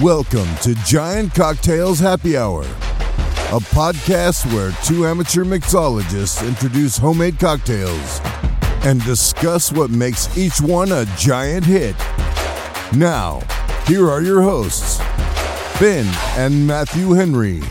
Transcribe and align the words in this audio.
Welcome 0.00 0.54
to 0.56 0.74
Giant 0.84 1.32
Cocktails 1.34 1.98
Happy 1.98 2.36
Hour, 2.36 2.60
a 2.60 3.60
podcast 3.72 4.44
where 4.52 4.70
two 4.84 5.06
amateur 5.06 5.42
mixologists 5.42 6.46
introduce 6.46 6.98
homemade 6.98 7.38
cocktails 7.38 8.20
and 8.84 9.02
discuss 9.04 9.72
what 9.72 9.88
makes 9.88 10.36
each 10.36 10.60
one 10.60 10.92
a 10.92 11.06
giant 11.16 11.64
hit. 11.64 11.96
Now, 12.94 13.40
here 13.86 14.10
are 14.10 14.20
your 14.20 14.42
hosts, 14.42 14.98
Ben 15.80 16.04
and 16.36 16.66
Matthew 16.66 17.12
Henry. 17.12 17.62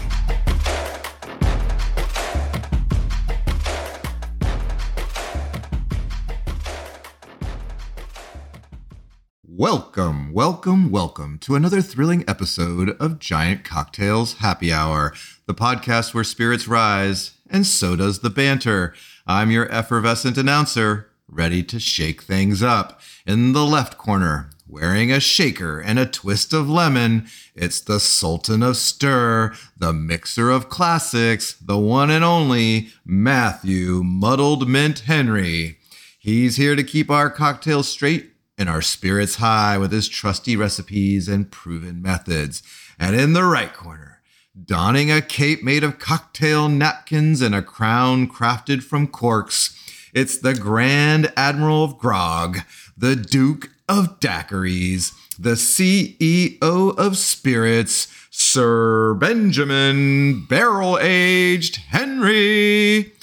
Welcome, 9.58 10.34
welcome, 10.34 10.92
welcome 10.92 11.40
to 11.40 11.56
another 11.56 11.82
thrilling 11.82 12.26
episode 12.28 12.90
of 13.00 13.20
Giant 13.20 13.64
Cocktails 13.64 14.34
Happy 14.40 14.74
Hour, 14.74 15.14
the 15.46 15.54
podcast 15.54 16.14
where 16.14 16.26
spirits 16.26 16.68
rise 16.68 17.38
and 17.50 17.66
so 17.66 17.96
does 17.96 18.20
the 18.20 18.30
banter. 18.30 18.94
I'm 19.26 19.52
your 19.52 19.72
effervescent 19.72 20.38
announcer, 20.38 21.10
ready 21.30 21.64
to 21.64 21.80
shake 21.80 22.24
things 22.24 22.62
up. 22.62 23.00
In 23.26 23.54
the 23.54 23.64
left 23.64 23.98
corner, 23.98 24.50
wearing 24.68 25.10
a 25.10 25.22
shaker 25.22 25.80
and 25.80 25.98
a 26.00 26.06
twist 26.06 26.52
of 26.52 26.70
lemon, 26.70 27.26
it's 27.56 27.80
the 27.80 28.02
Sultan 28.02 28.62
of 28.62 28.76
Stir, 28.76 29.54
the 29.78 29.94
mixer 29.94 30.50
of 30.50 30.68
classics, 30.68 31.54
the 31.54 31.78
one 31.78 32.12
and 32.12 32.26
only 32.26 32.90
Matthew 33.06 34.04
Muddled 34.04 34.68
Mint 34.68 35.00
Henry. 35.00 35.78
He's 36.20 36.58
here 36.58 36.76
to 36.76 36.84
keep 36.84 37.10
our 37.10 37.30
cocktails 37.30 37.88
straight 37.88 38.35
and 38.58 38.70
our 38.70 38.82
spirits 38.82 39.36
high 39.36 39.78
with 39.78 39.92
his 39.92 40.08
trusty 40.08 40.56
recipes 40.56 41.28
and 41.28 41.52
proven 41.52 42.02
methods. 42.02 42.64
And 43.00 43.16
in 43.16 43.34
the 43.34 43.44
right 43.44 43.74
corner, 43.74 44.22
donning 44.64 45.12
a 45.12 45.22
cape 45.22 45.64
made 45.64 45.84
of 45.84 46.00
cocktail 46.00 46.70
napkins 46.70 47.42
and 47.42 47.54
a 47.54 47.62
crown 47.62 48.28
crafted 48.28 48.84
from 48.84 49.08
corks, 49.08 49.78
it's 50.14 50.38
the 50.38 50.56
Grand 50.56 51.32
Admiral 51.36 51.84
of 51.84 51.98
Grog, 51.98 52.60
the 52.98 53.18
Duke 53.18 53.70
of 53.90 54.20
Daiquiris, 54.20 55.12
the 55.38 55.56
CEO 55.56 56.98
of 56.98 57.18
Spirits, 57.18 58.08
Sir 58.30 59.14
Benjamin 59.16 60.46
Barrel 60.46 60.98
Aged 61.00 61.78
Henry. 61.78 63.15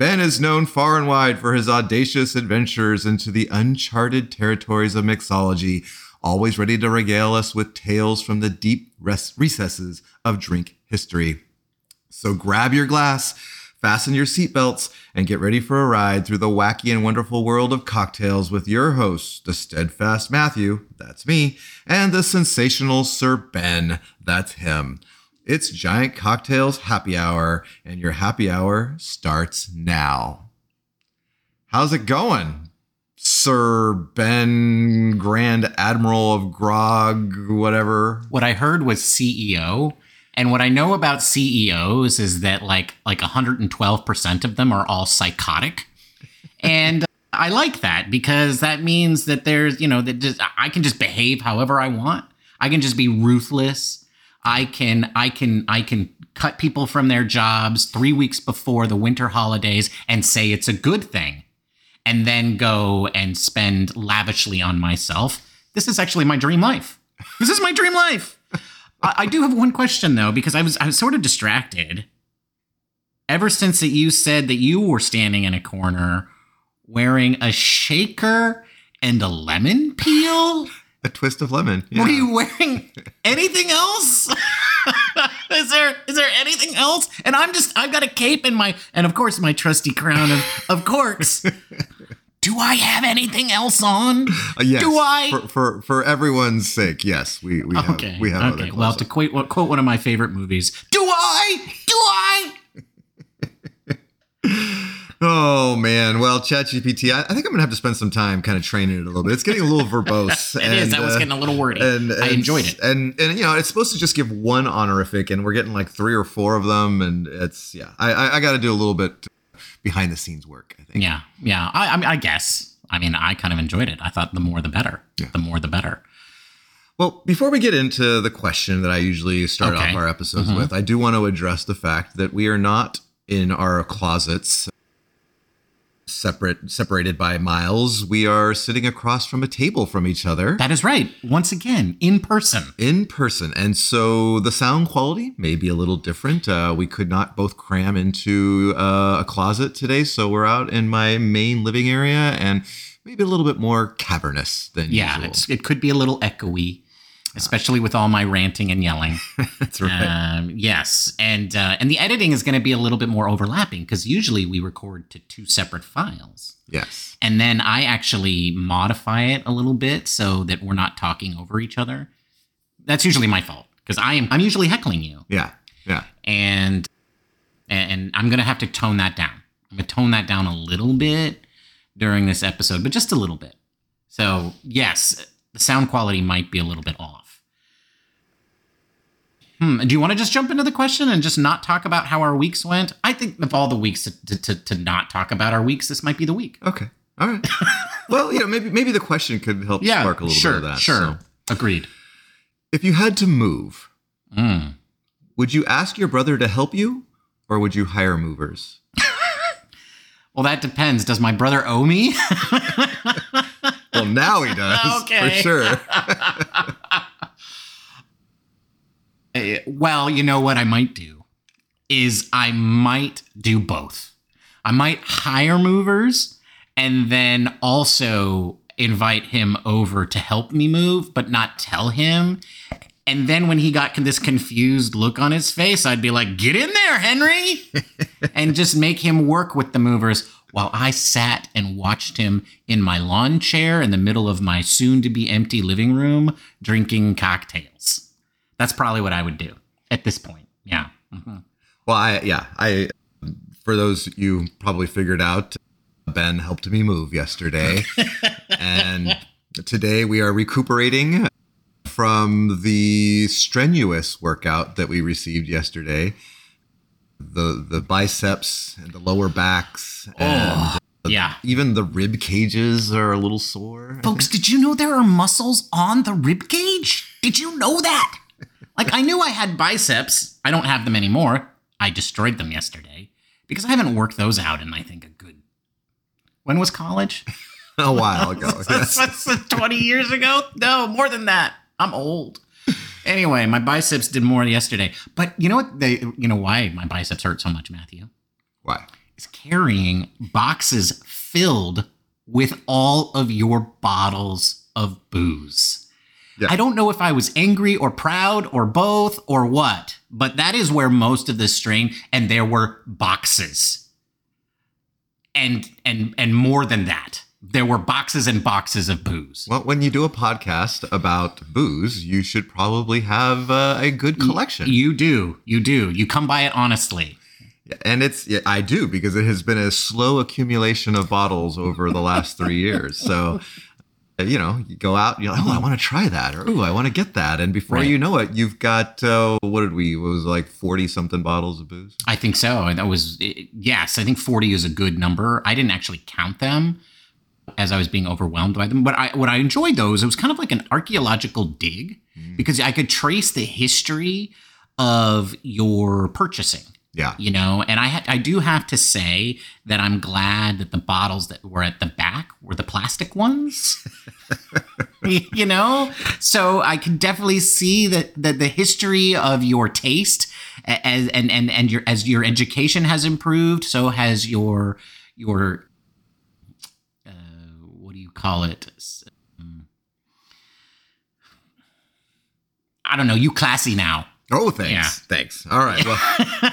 Ben 0.00 0.18
is 0.18 0.40
known 0.40 0.64
far 0.64 0.96
and 0.96 1.06
wide 1.06 1.38
for 1.38 1.52
his 1.52 1.68
audacious 1.68 2.34
adventures 2.34 3.04
into 3.04 3.30
the 3.30 3.46
uncharted 3.52 4.32
territories 4.32 4.94
of 4.94 5.04
mixology, 5.04 5.84
always 6.22 6.58
ready 6.58 6.78
to 6.78 6.88
regale 6.88 7.34
us 7.34 7.54
with 7.54 7.74
tales 7.74 8.22
from 8.22 8.40
the 8.40 8.48
deep 8.48 8.94
res- 8.98 9.34
recesses 9.36 10.00
of 10.24 10.40
drink 10.40 10.78
history. 10.86 11.42
So 12.08 12.32
grab 12.32 12.72
your 12.72 12.86
glass, 12.86 13.34
fasten 13.82 14.14
your 14.14 14.24
seatbelts, 14.24 14.90
and 15.14 15.26
get 15.26 15.38
ready 15.38 15.60
for 15.60 15.82
a 15.82 15.86
ride 15.86 16.24
through 16.24 16.38
the 16.38 16.46
wacky 16.46 16.90
and 16.90 17.04
wonderful 17.04 17.44
world 17.44 17.70
of 17.70 17.84
cocktails 17.84 18.50
with 18.50 18.66
your 18.66 18.92
hosts, 18.92 19.40
the 19.40 19.52
steadfast 19.52 20.30
Matthew, 20.30 20.86
that's 20.96 21.26
me, 21.26 21.58
and 21.86 22.10
the 22.10 22.22
sensational 22.22 23.04
Sir 23.04 23.36
Ben, 23.36 24.00
that's 24.18 24.52
him. 24.52 24.98
It's 25.50 25.70
Giant 25.70 26.14
Cocktails 26.14 26.82
Happy 26.82 27.16
Hour, 27.16 27.64
and 27.84 27.98
your 27.98 28.12
happy 28.12 28.48
hour 28.48 28.94
starts 28.98 29.68
now. 29.74 30.50
How's 31.66 31.92
it 31.92 32.06
going, 32.06 32.70
Sir 33.16 33.94
Ben, 33.94 35.18
Grand 35.18 35.74
Admiral 35.76 36.34
of 36.34 36.52
Grog, 36.52 37.48
whatever? 37.48 38.22
What 38.30 38.44
I 38.44 38.52
heard 38.52 38.84
was 38.84 39.00
CEO, 39.00 39.94
and 40.34 40.52
what 40.52 40.60
I 40.60 40.68
know 40.68 40.94
about 40.94 41.20
CEOs 41.20 42.20
is 42.20 42.42
that 42.42 42.62
like 42.62 42.94
like 43.04 43.18
112% 43.18 44.44
of 44.44 44.54
them 44.54 44.72
are 44.72 44.86
all 44.86 45.04
psychotic. 45.04 45.88
And 46.60 47.04
I 47.32 47.48
like 47.48 47.80
that 47.80 48.08
because 48.08 48.60
that 48.60 48.84
means 48.84 49.24
that 49.24 49.44
there's, 49.44 49.80
you 49.80 49.88
know, 49.88 50.00
that 50.00 50.20
just 50.20 50.40
I 50.56 50.68
can 50.68 50.84
just 50.84 51.00
behave 51.00 51.40
however 51.40 51.80
I 51.80 51.88
want. 51.88 52.24
I 52.60 52.68
can 52.68 52.80
just 52.80 52.96
be 52.96 53.08
ruthless. 53.08 54.04
I 54.44 54.64
can 54.64 55.10
I 55.14 55.28
can 55.30 55.64
I 55.68 55.82
can 55.82 56.14
cut 56.34 56.58
people 56.58 56.86
from 56.86 57.08
their 57.08 57.24
jobs 57.24 57.86
3 57.86 58.12
weeks 58.12 58.40
before 58.40 58.86
the 58.86 58.96
winter 58.96 59.28
holidays 59.28 59.90
and 60.08 60.24
say 60.24 60.52
it's 60.52 60.68
a 60.68 60.72
good 60.72 61.04
thing 61.04 61.44
and 62.06 62.26
then 62.26 62.56
go 62.56 63.08
and 63.08 63.36
spend 63.36 63.94
lavishly 63.96 64.62
on 64.62 64.78
myself. 64.78 65.46
This 65.74 65.88
is 65.88 65.98
actually 65.98 66.24
my 66.24 66.36
dream 66.36 66.60
life. 66.60 66.98
This 67.38 67.48
is 67.50 67.60
my 67.60 67.72
dream 67.72 67.94
life. 67.94 68.38
I, 69.02 69.14
I 69.18 69.26
do 69.26 69.42
have 69.42 69.56
one 69.56 69.72
question 69.72 70.14
though, 70.14 70.32
because 70.32 70.54
I 70.54 70.62
was 70.62 70.76
I 70.78 70.86
was 70.86 70.98
sort 70.98 71.14
of 71.14 71.22
distracted. 71.22 72.06
Ever 73.28 73.48
since 73.48 73.80
that 73.80 73.88
you 73.88 74.10
said 74.10 74.48
that 74.48 74.56
you 74.56 74.80
were 74.80 74.98
standing 74.98 75.44
in 75.44 75.54
a 75.54 75.60
corner 75.60 76.28
wearing 76.86 77.36
a 77.40 77.52
shaker 77.52 78.64
and 79.00 79.22
a 79.22 79.28
lemon 79.28 79.94
peel. 79.94 80.66
A 81.02 81.08
twist 81.08 81.40
of 81.40 81.50
lemon. 81.50 81.84
Were 81.96 82.08
you 82.08 82.30
wearing 82.30 82.90
anything 83.24 83.70
else? 83.70 84.28
is 85.50 85.70
there 85.70 85.96
is 86.06 86.14
there 86.14 86.28
anything 86.38 86.74
else? 86.76 87.08
And 87.24 87.34
I'm 87.34 87.54
just 87.54 87.76
I've 87.76 87.90
got 87.90 88.02
a 88.02 88.08
cape 88.08 88.44
in 88.44 88.54
my 88.54 88.74
and 88.92 89.06
of 89.06 89.14
course 89.14 89.38
my 89.38 89.54
trusty 89.54 89.92
crown 89.92 90.30
of, 90.30 90.64
of 90.68 90.84
corks. 90.84 91.44
Do 92.42 92.58
I 92.58 92.74
have 92.74 93.04
anything 93.04 93.52
else 93.52 93.82
on? 93.82 94.26
Uh, 94.30 94.62
yes, 94.62 94.82
Do 94.82 94.98
I? 94.98 95.28
For, 95.30 95.48
for 95.48 95.82
for 95.82 96.04
everyone's 96.04 96.72
sake, 96.72 97.04
yes, 97.04 97.42
we 97.42 97.62
we 97.62 97.76
have 97.76 97.90
okay. 97.90 98.16
we 98.20 98.30
have 98.30 98.54
okay. 98.54 98.70
Well, 98.70 98.94
to 98.94 99.04
quote 99.04 99.48
quote 99.48 99.68
one 99.68 99.78
of 99.78 99.84
my 99.84 99.96
favorite 99.96 100.30
movies. 100.30 100.70
Do 100.90 101.02
I? 101.02 101.74
Do 101.86 101.94
I? 104.44 104.96
Oh 105.22 105.76
man, 105.76 106.18
well, 106.18 106.40
ChatGPT, 106.40 107.12
I, 107.12 107.20
I 107.20 107.34
think 107.34 107.44
I'm 107.44 107.52
gonna 107.52 107.60
have 107.60 107.68
to 107.70 107.76
spend 107.76 107.96
some 107.98 108.10
time 108.10 108.40
kind 108.40 108.56
of 108.56 108.64
training 108.64 108.96
it 109.00 109.02
a 109.02 109.04
little 109.04 109.22
bit. 109.22 109.34
It's 109.34 109.42
getting 109.42 109.60
a 109.60 109.66
little 109.66 109.86
verbose. 109.86 110.56
It 110.60 110.72
is. 110.72 110.94
I 110.94 111.00
was 111.00 111.14
getting 111.18 111.32
a 111.32 111.36
little 111.38 111.58
wordy. 111.58 111.82
I 111.82 112.28
enjoyed 112.28 112.64
it. 112.66 112.78
And 112.82 113.18
and 113.20 113.36
you 113.38 113.44
know, 113.44 113.54
it's 113.54 113.68
supposed 113.68 113.92
to 113.92 113.98
just 113.98 114.16
give 114.16 114.30
one 114.30 114.66
honorific, 114.66 115.28
and 115.28 115.44
we're 115.44 115.52
getting 115.52 115.74
like 115.74 115.90
three 115.90 116.14
or 116.14 116.24
four 116.24 116.56
of 116.56 116.64
them, 116.64 117.02
and 117.02 117.26
it's 117.26 117.74
yeah. 117.74 117.90
I 117.98 118.12
I, 118.12 118.36
I 118.36 118.40
got 118.40 118.52
to 118.52 118.58
do 118.58 118.70
a 118.72 118.74
little 118.74 118.94
bit 118.94 119.26
behind 119.82 120.10
the 120.10 120.16
scenes 120.16 120.46
work. 120.46 120.74
I 120.78 120.84
think. 120.84 121.04
Yeah, 121.04 121.20
yeah. 121.42 121.70
I, 121.74 121.88
I 121.88 121.96
mean, 121.98 122.06
I 122.06 122.16
guess. 122.16 122.74
I 122.88 122.98
mean, 122.98 123.14
I 123.14 123.34
kind 123.34 123.52
of 123.52 123.58
enjoyed 123.58 123.88
it. 123.90 123.98
I 124.00 124.08
thought 124.08 124.32
the 124.32 124.40
more 124.40 124.62
the 124.62 124.68
better. 124.70 125.02
Yeah. 125.18 125.28
The 125.32 125.38
more 125.38 125.60
the 125.60 125.68
better. 125.68 126.02
Well, 126.98 127.22
before 127.24 127.50
we 127.50 127.58
get 127.60 127.72
into 127.74 128.20
the 128.20 128.30
question 128.30 128.82
that 128.82 128.90
I 128.90 128.96
usually 128.96 129.46
start 129.46 129.74
Okay. 129.74 129.90
off 129.90 129.94
our 129.96 130.08
episodes 130.08 130.48
Mhm. 130.50 130.56
with, 130.56 130.72
I 130.72 130.80
do 130.80 130.98
want 130.98 131.14
to 131.14 131.24
address 131.26 131.64
the 131.64 131.74
fact 131.74 132.16
that 132.16 132.34
we 132.34 132.48
are 132.48 132.58
not 132.58 133.00
in 133.28 133.52
our 133.52 133.84
closets 133.84 134.68
separate 136.10 136.70
separated 136.70 137.16
by 137.16 137.38
miles. 137.38 138.04
We 138.04 138.26
are 138.26 138.54
sitting 138.54 138.86
across 138.86 139.26
from 139.26 139.42
a 139.42 139.48
table 139.48 139.86
from 139.86 140.06
each 140.06 140.26
other. 140.26 140.56
That 140.56 140.70
is 140.70 140.82
right. 140.84 141.10
Once 141.22 141.52
again, 141.52 141.96
in 142.00 142.20
person. 142.20 142.74
in 142.78 143.06
person. 143.06 143.52
And 143.56 143.76
so 143.76 144.40
the 144.40 144.52
sound 144.52 144.88
quality 144.88 145.34
may 145.38 145.56
be 145.56 145.68
a 145.68 145.74
little 145.74 145.96
different. 145.96 146.48
Uh, 146.48 146.74
we 146.76 146.86
could 146.86 147.08
not 147.08 147.36
both 147.36 147.56
cram 147.56 147.96
into 147.96 148.74
uh, 148.76 149.18
a 149.20 149.24
closet 149.24 149.74
today. 149.74 150.04
So 150.04 150.28
we're 150.28 150.46
out 150.46 150.70
in 150.70 150.88
my 150.88 151.18
main 151.18 151.64
living 151.64 151.88
area 151.88 152.36
and 152.38 152.62
maybe 153.04 153.22
a 153.22 153.26
little 153.26 153.46
bit 153.46 153.58
more 153.58 153.94
cavernous 153.94 154.68
than 154.70 154.88
Yeah, 154.90 155.16
usual. 155.16 155.30
it's, 155.30 155.48
it 155.50 155.64
could 155.64 155.80
be 155.80 155.88
a 155.90 155.94
little 155.94 156.20
echoey, 156.20 156.82
especially 157.36 157.80
with 157.80 157.94
all 157.94 158.08
my 158.08 158.24
ranting 158.24 158.70
and 158.70 158.82
yelling. 158.82 159.14
That's 159.60 159.80
right. 159.80 160.02
Um, 160.36 160.50
yes, 160.54 161.12
and 161.18 161.54
uh, 161.54 161.76
and 161.80 161.90
the 161.90 161.98
editing 161.98 162.32
is 162.32 162.42
going 162.42 162.54
to 162.54 162.60
be 162.60 162.72
a 162.72 162.78
little 162.78 162.98
bit 162.98 163.08
more 163.08 163.28
overlapping 163.28 163.82
because 163.82 164.06
usually 164.06 164.46
we 164.46 164.60
record 164.60 165.10
to 165.10 165.18
two 165.18 165.46
separate 165.46 165.84
files, 165.84 166.56
yes. 166.68 167.16
and 167.22 167.40
then 167.40 167.60
I 167.60 167.84
actually 167.84 168.50
modify 168.52 169.22
it 169.24 169.42
a 169.46 169.52
little 169.52 169.74
bit 169.74 170.08
so 170.08 170.44
that 170.44 170.62
we're 170.62 170.74
not 170.74 170.96
talking 170.96 171.36
over 171.38 171.60
each 171.60 171.78
other. 171.78 172.08
That's 172.84 173.04
usually 173.04 173.26
my 173.26 173.40
fault 173.40 173.66
because 173.84 173.98
I 173.98 174.14
am 174.14 174.28
I'm 174.30 174.40
usually 174.40 174.68
heckling 174.68 175.02
you, 175.02 175.24
Yeah. 175.28 175.50
Yeah. 175.86 176.04
and 176.24 176.86
and 177.68 178.10
I'm 178.14 178.28
gonna 178.30 178.42
have 178.42 178.58
to 178.58 178.66
tone 178.66 178.96
that 178.98 179.16
down. 179.16 179.42
I'm 179.70 179.76
gonna 179.76 179.86
tone 179.86 180.10
that 180.10 180.26
down 180.26 180.46
a 180.46 180.54
little 180.54 180.94
bit 180.94 181.44
during 181.96 182.26
this 182.26 182.42
episode, 182.42 182.82
but 182.82 182.92
just 182.92 183.12
a 183.12 183.16
little 183.16 183.36
bit. 183.36 183.54
So 184.08 184.52
yes, 184.64 185.26
the 185.52 185.60
sound 185.60 185.90
quality 185.90 186.20
might 186.20 186.50
be 186.50 186.58
a 186.58 186.64
little 186.64 186.82
bit 186.82 186.96
off. 186.98 187.19
Hmm. 189.60 189.78
Do 189.78 189.92
you 189.92 190.00
want 190.00 190.10
to 190.12 190.16
just 190.18 190.32
jump 190.32 190.50
into 190.50 190.62
the 190.62 190.72
question 190.72 191.08
and 191.10 191.22
just 191.22 191.36
not 191.36 191.62
talk 191.62 191.84
about 191.84 192.06
how 192.06 192.22
our 192.22 192.34
weeks 192.34 192.64
went? 192.64 192.94
I 193.04 193.12
think 193.12 193.38
of 193.40 193.52
all 193.52 193.68
the 193.68 193.76
weeks 193.76 194.04
to, 194.04 194.40
to, 194.42 194.54
to, 194.64 194.74
not 194.74 195.10
talk 195.10 195.30
about 195.30 195.52
our 195.52 195.62
weeks, 195.62 195.86
this 195.88 196.02
might 196.02 196.16
be 196.16 196.24
the 196.24 196.32
week. 196.32 196.56
Okay. 196.66 196.88
All 197.18 197.28
right. 197.28 197.46
well, 198.08 198.32
you 198.32 198.38
know, 198.38 198.46
maybe 198.46 198.70
maybe 198.70 198.90
the 198.90 199.00
question 199.00 199.38
could 199.38 199.62
help 199.64 199.82
Yeah, 199.82 200.00
spark 200.00 200.20
a 200.20 200.24
little 200.24 200.34
sure, 200.34 200.52
bit 200.52 200.56
of 200.56 200.62
that. 200.62 200.78
sure. 200.78 201.18
So, 201.48 201.54
Agreed. 201.54 201.86
if 202.72 202.82
you 202.84 202.94
had 202.94 203.16
to 203.18 203.26
move, 203.26 203.90
Mm. 204.36 204.74
would 205.36 205.52
you 205.52 205.64
ask 205.66 205.98
your 205.98 206.06
brother 206.08 206.38
to 206.38 206.46
help 206.48 206.72
you 206.72 207.04
or 207.48 207.58
would 207.58 207.74
you 207.74 207.84
hire 207.86 208.16
movers? 208.16 208.78
Well, 210.32 210.44
that 210.44 210.62
depends. 210.62 211.04
Does 211.04 211.18
my 211.18 211.32
brother 211.32 211.66
owe 211.66 211.84
me? 211.84 212.14
Well, 213.92 214.04
now 214.06 214.42
he 214.44 214.54
does. 214.54 215.02
Okay. 215.02 215.28
For 215.28 215.42
sure. 215.42 215.80
Uh, 219.34 219.56
well, 219.66 220.10
you 220.10 220.22
know 220.22 220.40
what 220.40 220.56
I 220.56 220.64
might 220.64 220.94
do 220.94 221.24
is 221.88 222.28
I 222.32 222.52
might 222.52 223.22
do 223.38 223.60
both. 223.60 224.12
I 224.64 224.72
might 224.72 225.00
hire 225.02 225.58
movers 225.58 226.38
and 226.76 227.10
then 227.10 227.56
also 227.62 228.58
invite 228.78 229.26
him 229.26 229.56
over 229.64 230.06
to 230.06 230.18
help 230.18 230.52
me 230.52 230.66
move, 230.66 231.12
but 231.12 231.30
not 231.30 231.58
tell 231.58 231.90
him. 231.90 232.40
And 233.06 233.28
then 233.28 233.48
when 233.48 233.58
he 233.58 233.72
got 233.72 233.94
this 233.96 234.18
confused 234.18 234.94
look 234.94 235.18
on 235.18 235.32
his 235.32 235.50
face, 235.50 235.84
I'd 235.84 236.00
be 236.00 236.10
like, 236.10 236.36
get 236.36 236.54
in 236.54 236.72
there, 236.72 236.98
Henry, 236.98 237.62
and 238.34 238.54
just 238.54 238.76
make 238.76 239.00
him 239.00 239.26
work 239.26 239.54
with 239.54 239.72
the 239.72 239.78
movers 239.78 240.30
while 240.52 240.70
I 240.72 240.90
sat 240.90 241.48
and 241.54 241.76
watched 241.76 242.16
him 242.16 242.44
in 242.66 242.80
my 242.80 242.98
lawn 242.98 243.40
chair 243.40 243.82
in 243.82 243.90
the 243.90 243.96
middle 243.96 244.28
of 244.28 244.40
my 244.40 244.60
soon 244.60 245.02
to 245.02 245.10
be 245.10 245.28
empty 245.28 245.62
living 245.62 245.92
room 245.92 246.36
drinking 246.62 247.16
cocktails. 247.16 248.09
That's 248.60 248.74
probably 248.74 249.00
what 249.00 249.14
I 249.14 249.22
would 249.22 249.38
do 249.38 249.54
at 249.90 250.04
this 250.04 250.18
point. 250.18 250.46
Yeah. 250.64 250.88
Mm-hmm. 251.14 251.36
Well, 251.86 251.96
I, 251.96 252.20
yeah, 252.20 252.44
I, 252.58 252.90
for 253.64 253.74
those 253.74 254.14
you 254.18 254.48
probably 254.58 254.86
figured 254.86 255.22
out, 255.22 255.56
Ben 256.06 256.40
helped 256.40 256.68
me 256.68 256.82
move 256.82 257.14
yesterday. 257.14 257.84
and 258.58 259.16
today 259.64 260.04
we 260.04 260.20
are 260.20 260.30
recuperating 260.30 261.26
from 261.86 262.60
the 262.62 263.28
strenuous 263.28 264.20
workout 264.20 264.76
that 264.76 264.90
we 264.90 265.00
received 265.00 265.48
yesterday. 265.48 266.12
The 267.18 267.64
the 267.66 267.80
biceps 267.80 268.76
and 268.76 268.92
the 268.92 268.98
lower 268.98 269.30
backs 269.30 270.06
and 270.18 270.78
Oh, 271.02 271.08
yeah. 271.08 271.36
even 271.42 271.72
the 271.72 271.82
rib 271.82 272.20
cages 272.20 272.92
are 272.92 273.12
a 273.12 273.18
little 273.18 273.38
sore. 273.38 274.00
Folks, 274.04 274.28
did 274.28 274.50
you 274.50 274.58
know 274.60 274.74
there 274.74 274.94
are 274.94 275.02
muscles 275.02 275.66
on 275.72 276.02
the 276.02 276.12
rib 276.12 276.50
cage? 276.50 277.16
Did 277.22 277.38
you 277.38 277.56
know 277.56 277.80
that? 277.80 278.19
Like, 278.80 278.94
I 278.94 279.02
knew 279.02 279.20
I 279.20 279.28
had 279.28 279.58
biceps. 279.58 280.38
I 280.42 280.50
don't 280.50 280.64
have 280.64 280.86
them 280.86 280.96
anymore. 280.96 281.50
I 281.78 281.90
destroyed 281.90 282.38
them 282.38 282.50
yesterday 282.50 283.10
because 283.46 283.66
I 283.66 283.68
haven't 283.68 283.94
worked 283.94 284.16
those 284.16 284.38
out 284.38 284.62
in, 284.62 284.72
I 284.72 284.82
think, 284.82 285.04
a 285.04 285.10
good. 285.10 285.42
When 286.44 286.58
was 286.58 286.70
college? 286.70 287.26
a 287.78 287.92
while 287.92 288.30
ago. 288.30 288.48
yes. 288.70 288.96
That's 288.96 289.48
20 289.48 289.76
years 289.76 290.10
ago? 290.10 290.44
No, 290.56 290.86
more 290.86 291.10
than 291.10 291.26
that. 291.26 291.52
I'm 291.78 291.92
old. 291.92 292.40
Anyway, 293.04 293.44
my 293.44 293.58
biceps 293.58 294.08
did 294.08 294.22
more 294.22 294.44
yesterday. 294.44 294.94
But 295.14 295.34
you 295.36 295.50
know 295.50 295.56
what? 295.56 295.78
They, 295.78 295.98
you 296.16 296.26
know 296.26 296.36
why 296.36 296.70
my 296.70 296.86
biceps 296.86 297.22
hurt 297.22 297.42
so 297.42 297.50
much, 297.50 297.70
Matthew? 297.70 298.08
Why? 298.62 298.86
It's 299.14 299.26
carrying 299.26 300.08
boxes 300.18 301.02
filled 301.04 301.84
with 302.26 302.58
all 302.66 303.10
of 303.12 303.30
your 303.30 303.60
bottles 303.82 304.68
of 304.74 305.10
booze. 305.10 305.89
Yeah. 306.40 306.48
I 306.50 306.56
don't 306.56 306.74
know 306.74 306.88
if 306.90 307.00
I 307.00 307.12
was 307.12 307.30
angry 307.36 307.76
or 307.76 307.90
proud 307.90 308.46
or 308.52 308.64
both 308.64 309.18
or 309.26 309.44
what, 309.44 309.98
but 310.10 310.36
that 310.36 310.54
is 310.54 310.72
where 310.72 310.88
most 310.88 311.28
of 311.28 311.36
the 311.36 311.48
strain 311.48 311.94
and 312.12 312.30
there 312.30 312.44
were 312.44 312.80
boxes. 312.86 313.88
And 315.34 315.70
and 315.84 316.14
and 316.18 316.34
more 316.34 316.64
than 316.66 316.86
that. 316.86 317.22
There 317.42 317.64
were 317.64 317.78
boxes 317.78 318.26
and 318.26 318.44
boxes 318.44 318.88
of 318.88 319.02
booze. 319.02 319.46
Well, 319.50 319.62
when 319.62 319.80
you 319.80 319.90
do 319.90 320.04
a 320.04 320.10
podcast 320.10 320.86
about 320.92 321.40
booze, 321.52 322.04
you 322.04 322.22
should 322.22 322.48
probably 322.48 323.00
have 323.00 323.50
uh, 323.50 323.78
a 323.80 323.90
good 323.90 324.20
collection. 324.20 324.68
You 324.68 324.92
do. 324.92 325.38
You 325.46 325.60
do. 325.60 325.90
You 325.90 326.06
come 326.06 326.26
by 326.26 326.42
it 326.42 326.54
honestly. 326.54 327.16
And 327.82 328.02
it's 328.02 328.26
yeah, 328.26 328.40
I 328.46 328.60
do 328.60 328.88
because 328.88 329.14
it 329.16 329.24
has 329.24 329.42
been 329.42 329.58
a 329.58 329.70
slow 329.70 330.18
accumulation 330.18 330.96
of 330.96 331.08
bottles 331.08 331.56
over 331.58 331.90
the 331.90 332.00
last 332.00 332.36
three 332.36 332.58
years. 332.58 332.98
So, 332.98 333.40
you 334.26 334.38
know, 334.38 334.64
you 334.68 334.76
go 334.76 334.96
out, 334.96 335.20
you're 335.20 335.32
like, 335.32 335.42
oh, 335.44 335.52
I 335.52 335.58
want 335.58 335.78
to 335.78 335.84
try 335.84 336.08
that, 336.08 336.34
or 336.34 336.44
oh, 336.48 336.60
I 336.60 336.70
want 336.70 336.86
to 336.86 336.92
get 336.92 337.14
that, 337.14 337.40
and 337.40 337.52
before 337.52 337.78
Right. 337.78 337.86
you 337.86 337.98
know 337.98 338.18
it, 338.18 338.30
you've 338.32 338.58
got 338.58 339.02
uh, 339.02 339.38
what 339.42 339.60
did 339.60 339.72
we? 339.72 339.94
It 339.94 339.96
was 339.98 340.24
like 340.24 340.46
forty 340.48 340.86
something 340.88 341.22
bottles 341.22 341.60
of 341.60 341.68
booze. 341.68 341.96
I 342.06 342.16
think 342.16 342.36
so. 342.36 342.66
And 342.66 342.78
that 342.78 342.86
was 342.86 343.16
yes, 343.20 343.98
I 343.98 344.04
think 344.04 344.18
40 344.18 344.52
is 344.52 344.64
a 344.64 344.68
good 344.70 344.98
number. 344.98 345.42
I 345.44 345.54
didn't 345.54 345.70
actually 345.72 346.02
count 346.06 346.38
them 346.40 346.80
as 347.58 347.72
I 347.72 347.78
was 347.78 347.88
being 347.88 348.06
overwhelmed 348.06 348.54
by 348.54 348.66
them, 348.68 348.84
but 348.84 348.94
I 348.94 349.10
what 349.14 349.28
I 349.28 349.36
enjoyed 349.36 349.76
those, 349.76 350.02
it 350.02 350.06
was 350.06 350.16
kind 350.16 350.30
of 350.30 350.38
like 350.38 350.52
an 350.52 350.66
archaeological 350.70 351.44
dig 351.44 352.00
because 352.36 352.60
I 352.60 352.70
could 352.72 352.88
trace 352.88 353.32
the 353.32 353.44
history 353.44 354.30
of 354.78 355.34
your 355.42 356.08
purchasing. 356.08 356.62
Yeah, 356.92 357.14
You 357.18 357.30
know, 357.30 357.64
and 357.68 357.78
I 357.78 357.86
ha- 357.86 358.04
I 358.08 358.18
do 358.18 358.40
have 358.40 358.66
to 358.66 358.76
say 358.76 359.38
that 359.64 359.78
I'm 359.78 360.00
glad 360.00 360.58
that 360.58 360.72
the 360.72 360.78
bottles 360.78 361.28
that 361.28 361.44
were 361.44 361.62
at 361.62 361.78
the 361.78 361.86
back 361.86 362.30
were 362.42 362.56
the 362.56 362.64
plastic 362.64 363.14
ones. 363.14 363.86
you 365.04 365.46
know, 365.46 365.92
so 366.18 366.60
I 366.62 366.76
can 366.76 366.96
definitely 366.96 367.38
see 367.40 367.86
that 367.86 368.10
that 368.16 368.38
the 368.40 368.48
history 368.48 369.14
of 369.14 369.44
your 369.44 369.68
taste 369.68 370.32
as 370.64 371.08
and 371.08 371.30
and 371.30 371.48
and 371.50 371.70
your 371.70 371.82
as 371.86 372.08
your 372.08 372.24
education 372.24 372.84
has 372.84 373.04
improved, 373.04 373.62
so 373.64 373.90
has 373.90 374.28
your 374.28 374.76
your 375.16 375.66
uh, 377.06 377.10
what 377.78 377.92
do 377.94 378.00
you 378.00 378.10
call 378.10 378.42
it? 378.44 378.68
Um, 379.38 379.68
I 382.84 382.96
don't 382.96 383.06
know. 383.06 383.14
You 383.14 383.30
classy 383.30 383.74
now. 383.74 384.06
Oh, 384.32 384.50
thanks. 384.50 384.72
Yeah. 384.72 384.84
Thanks. 385.16 385.46
All 385.50 385.58
right. 385.64 385.84
Well, 385.84 386.52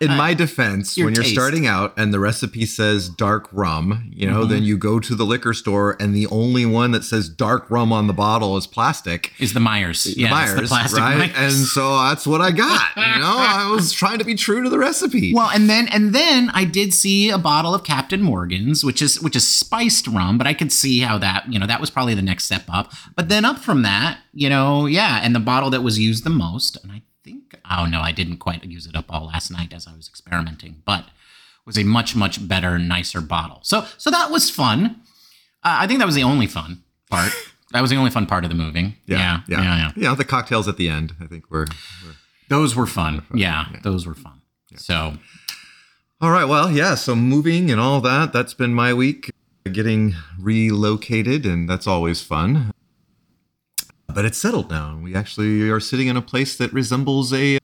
in 0.00 0.08
my 0.16 0.34
defense, 0.44 0.96
Your 0.96 1.06
when 1.06 1.14
you're 1.14 1.24
starting 1.24 1.66
out 1.66 1.92
and 1.96 2.12
the 2.12 2.20
recipe 2.20 2.66
says 2.66 3.08
dark 3.08 3.48
rum, 3.52 4.10
you 4.14 4.26
know, 4.26 4.40
Mm-hmm. 4.42 4.50
then 4.50 4.62
you 4.64 4.76
go 4.76 5.00
to 5.00 5.14
the 5.14 5.24
liquor 5.24 5.54
store 5.54 5.96
and 6.00 6.14
the 6.14 6.26
only 6.28 6.66
one 6.66 6.90
that 6.92 7.04
says 7.04 7.28
dark 7.28 7.70
rum 7.70 7.92
on 7.92 8.06
the 8.06 8.12
bottle 8.12 8.56
is 8.56 8.66
plastic. 8.66 9.32
Is 9.38 9.52
the 9.54 9.60
Myers? 9.60 10.06
Yeah, 10.16 10.26
it's 10.26 10.32
Myers, 10.32 10.60
the 10.60 10.66
plastic 10.66 10.98
right? 11.00 11.18
Myers. 11.18 11.34
And 11.36 11.66
so 11.66 11.96
that's 11.98 12.26
what 12.26 12.40
I 12.40 12.50
got. 12.50 12.96
You 12.96 13.02
know, 13.20 13.36
I 13.38 13.70
was 13.70 13.92
trying 13.92 14.18
to 14.18 14.24
be 14.24 14.34
true 14.34 14.62
to 14.62 14.68
the 14.70 14.78
recipe. 14.78 15.32
Well, 15.34 15.50
and 15.50 15.68
then 15.70 15.88
and 15.88 16.14
then 16.14 16.50
I 16.50 16.64
did 16.64 16.92
see 16.94 17.30
a 17.30 17.38
bottle 17.38 17.74
of 17.74 17.84
Captain 17.84 18.22
Morgan's, 18.22 18.84
which 18.84 19.00
is 19.02 19.20
which 19.20 19.36
is 19.36 19.46
spiced 19.46 20.06
rum, 20.06 20.38
but 20.38 20.46
I 20.46 20.54
could 20.54 20.72
see 20.72 21.00
how 21.00 21.18
that 21.18 21.50
you 21.52 21.58
know 21.58 21.66
that 21.66 21.80
was 21.80 21.90
probably 21.90 22.14
the 22.14 22.22
next 22.22 22.44
step 22.44 22.64
up. 22.68 22.92
But 23.16 23.28
then 23.28 23.44
up 23.44 23.58
from 23.58 23.82
that, 23.82 24.18
you 24.32 24.48
know, 24.48 24.86
yeah, 24.86 25.20
and 25.22 25.34
the 25.34 25.40
bottle 25.40 25.70
that 25.70 25.82
was 25.82 25.98
used 25.98 26.24
the 26.24 26.30
most, 26.30 26.76
and 26.82 26.92
I 26.92 27.02
oh 27.70 27.86
no, 27.86 28.00
I 28.00 28.12
didn't 28.12 28.38
quite 28.38 28.64
use 28.64 28.86
it 28.86 28.96
up 28.96 29.06
all 29.08 29.26
last 29.26 29.50
night 29.50 29.72
as 29.72 29.86
I 29.86 29.94
was 29.94 30.08
experimenting, 30.08 30.82
but 30.84 31.06
was 31.66 31.78
a 31.78 31.84
much 31.84 32.14
much 32.14 32.46
better, 32.46 32.78
nicer 32.78 33.20
bottle. 33.20 33.60
So 33.62 33.86
so 33.98 34.10
that 34.10 34.30
was 34.30 34.50
fun. 34.50 35.00
Uh, 35.62 35.78
I 35.80 35.86
think 35.86 35.98
that 35.98 36.06
was 36.06 36.14
the 36.14 36.22
only 36.22 36.46
fun 36.46 36.82
part. 37.10 37.32
that 37.72 37.80
was 37.80 37.90
the 37.90 37.96
only 37.96 38.10
fun 38.10 38.26
part 38.26 38.44
of 38.44 38.50
the 38.50 38.56
moving. 38.56 38.96
Yeah, 39.06 39.40
yeah, 39.48 39.62
yeah. 39.62 39.92
yeah. 39.96 40.14
the 40.14 40.24
cocktails 40.24 40.68
at 40.68 40.76
the 40.76 40.88
end, 40.88 41.14
I 41.20 41.26
think 41.26 41.50
were. 41.50 41.66
were 42.04 42.14
Those 42.48 42.76
were 42.76 42.86
fun. 42.86 43.24
Yeah, 43.32 43.66
those 43.82 44.06
were 44.06 44.14
fun. 44.14 44.42
So 44.76 45.14
All 46.20 46.30
right. 46.30 46.44
Well, 46.44 46.70
yeah. 46.70 46.94
So 46.94 47.14
moving 47.14 47.70
and 47.70 47.80
all 47.80 48.00
that, 48.00 48.32
that's 48.32 48.54
been 48.54 48.74
my 48.74 48.92
week. 48.94 49.30
Getting 49.70 50.14
relocated, 50.38 51.46
and 51.46 51.68
that's 51.68 51.86
always 51.86 52.22
fun. 52.22 52.70
But 54.08 54.24
it's 54.24 54.38
settled 54.38 54.70
now. 54.70 54.90
and 54.90 55.02
We 55.02 55.14
actually 55.14 55.68
are 55.70 55.80
sitting 55.80 56.08
in 56.08 56.16
a 56.16 56.22
place 56.22 56.56
that 56.56 56.72
resembles 56.72 57.32
a 57.32 57.58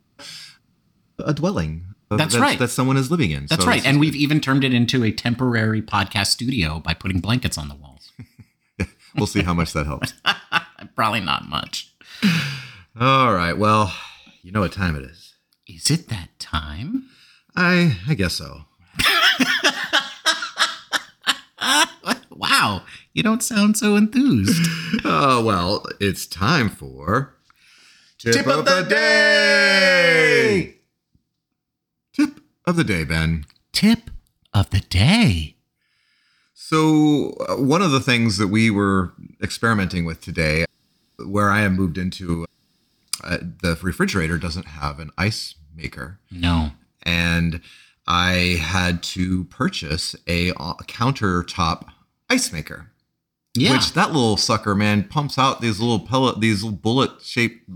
a 1.19 1.35
dwelling. 1.35 1.85
uh, 2.11 2.17
That's 2.17 2.37
right. 2.37 2.59
That 2.59 2.69
someone 2.71 2.97
is 2.97 3.11
living 3.11 3.31
in. 3.31 3.47
That's 3.47 3.63
So 3.63 3.69
right. 3.69 3.85
And 3.85 4.01
we've 4.01 4.17
even 4.17 4.41
turned 4.41 4.65
it 4.65 4.73
into 4.75 5.05
a 5.05 5.13
temporary 5.13 5.83
podcast 5.83 6.29
studio 6.29 6.81
by 6.81 6.95
putting 6.95 7.21
blankets 7.21 7.57
on 7.59 7.69
the 7.69 7.75
walls. 7.75 8.11
We'll 9.17 9.27
see 9.27 9.43
how 9.43 9.55
much 9.55 9.73
that 9.73 9.87
helps. 9.87 10.13
Probably 10.95 11.19
not 11.21 11.49
much. 11.49 11.93
All 12.99 13.35
right. 13.35 13.59
Well, 13.59 13.93
you 14.43 14.53
know 14.53 14.61
what 14.61 14.71
time 14.73 14.95
it 14.95 15.03
is. 15.03 15.35
Is 15.67 15.91
it 15.91 16.09
that 16.11 16.29
time? 16.39 17.09
I 17.57 17.97
I 18.09 18.15
guess 18.15 18.35
so. 18.35 18.67
Wow. 22.31 22.83
You 23.21 23.25
don't 23.25 23.43
sound 23.43 23.77
so 23.77 23.97
enthused. 23.97 24.67
Oh 25.05 25.45
well, 25.47 25.85
it's 26.01 26.27
time 26.27 26.71
for 26.71 27.35
tip, 28.17 28.47
of 28.47 28.65
the 28.65 28.81
day. 28.89 30.77
Tip 32.15 32.41
of 32.67 32.77
the 32.77 32.85
day, 32.85 33.05
Ben. 33.05 33.45
Tip 33.75 34.11
of 34.55 34.71
the 34.71 34.81
day. 34.81 35.57
So, 36.55 37.37
uh, 37.47 37.57
one 37.57 37.83
of 37.83 37.91
the 37.91 38.01
things 38.01 38.39
that 38.39 38.49
we 38.49 38.71
were 38.71 39.13
experimenting 39.43 40.07
with 40.07 40.23
today, 40.23 40.65
where 41.23 41.51
I 41.51 41.61
am 41.61 41.77
moved 41.77 41.99
into, 41.99 42.47
uh, 43.23 43.37
the 43.61 43.79
refrigerator 43.83 44.39
doesn't 44.39 44.69
have 44.69 44.99
an 44.99 45.11
ice 45.19 45.57
maker. 45.77 46.19
No. 46.31 46.71
And 47.03 47.61
I 48.07 48.57
had 48.63 49.03
to 49.03 49.45
purchase 49.45 50.17
a, 50.27 50.53
uh, 50.53 50.73
countertop 50.87 51.85
ice 52.31 52.51
maker. 52.51 52.90
Yeah. 53.55 53.73
Which 53.73 53.93
that 53.95 54.09
little 54.13 54.37
sucker, 54.37 54.75
man, 54.75 55.05
pumps 55.05 55.37
out 55.39 55.61
these 55.61 55.81
little 55.81 55.99
pellet, 55.99 56.41
these 56.41 56.63
little 56.63 56.79
bullet 56.79 57.11
shaped 57.23 57.69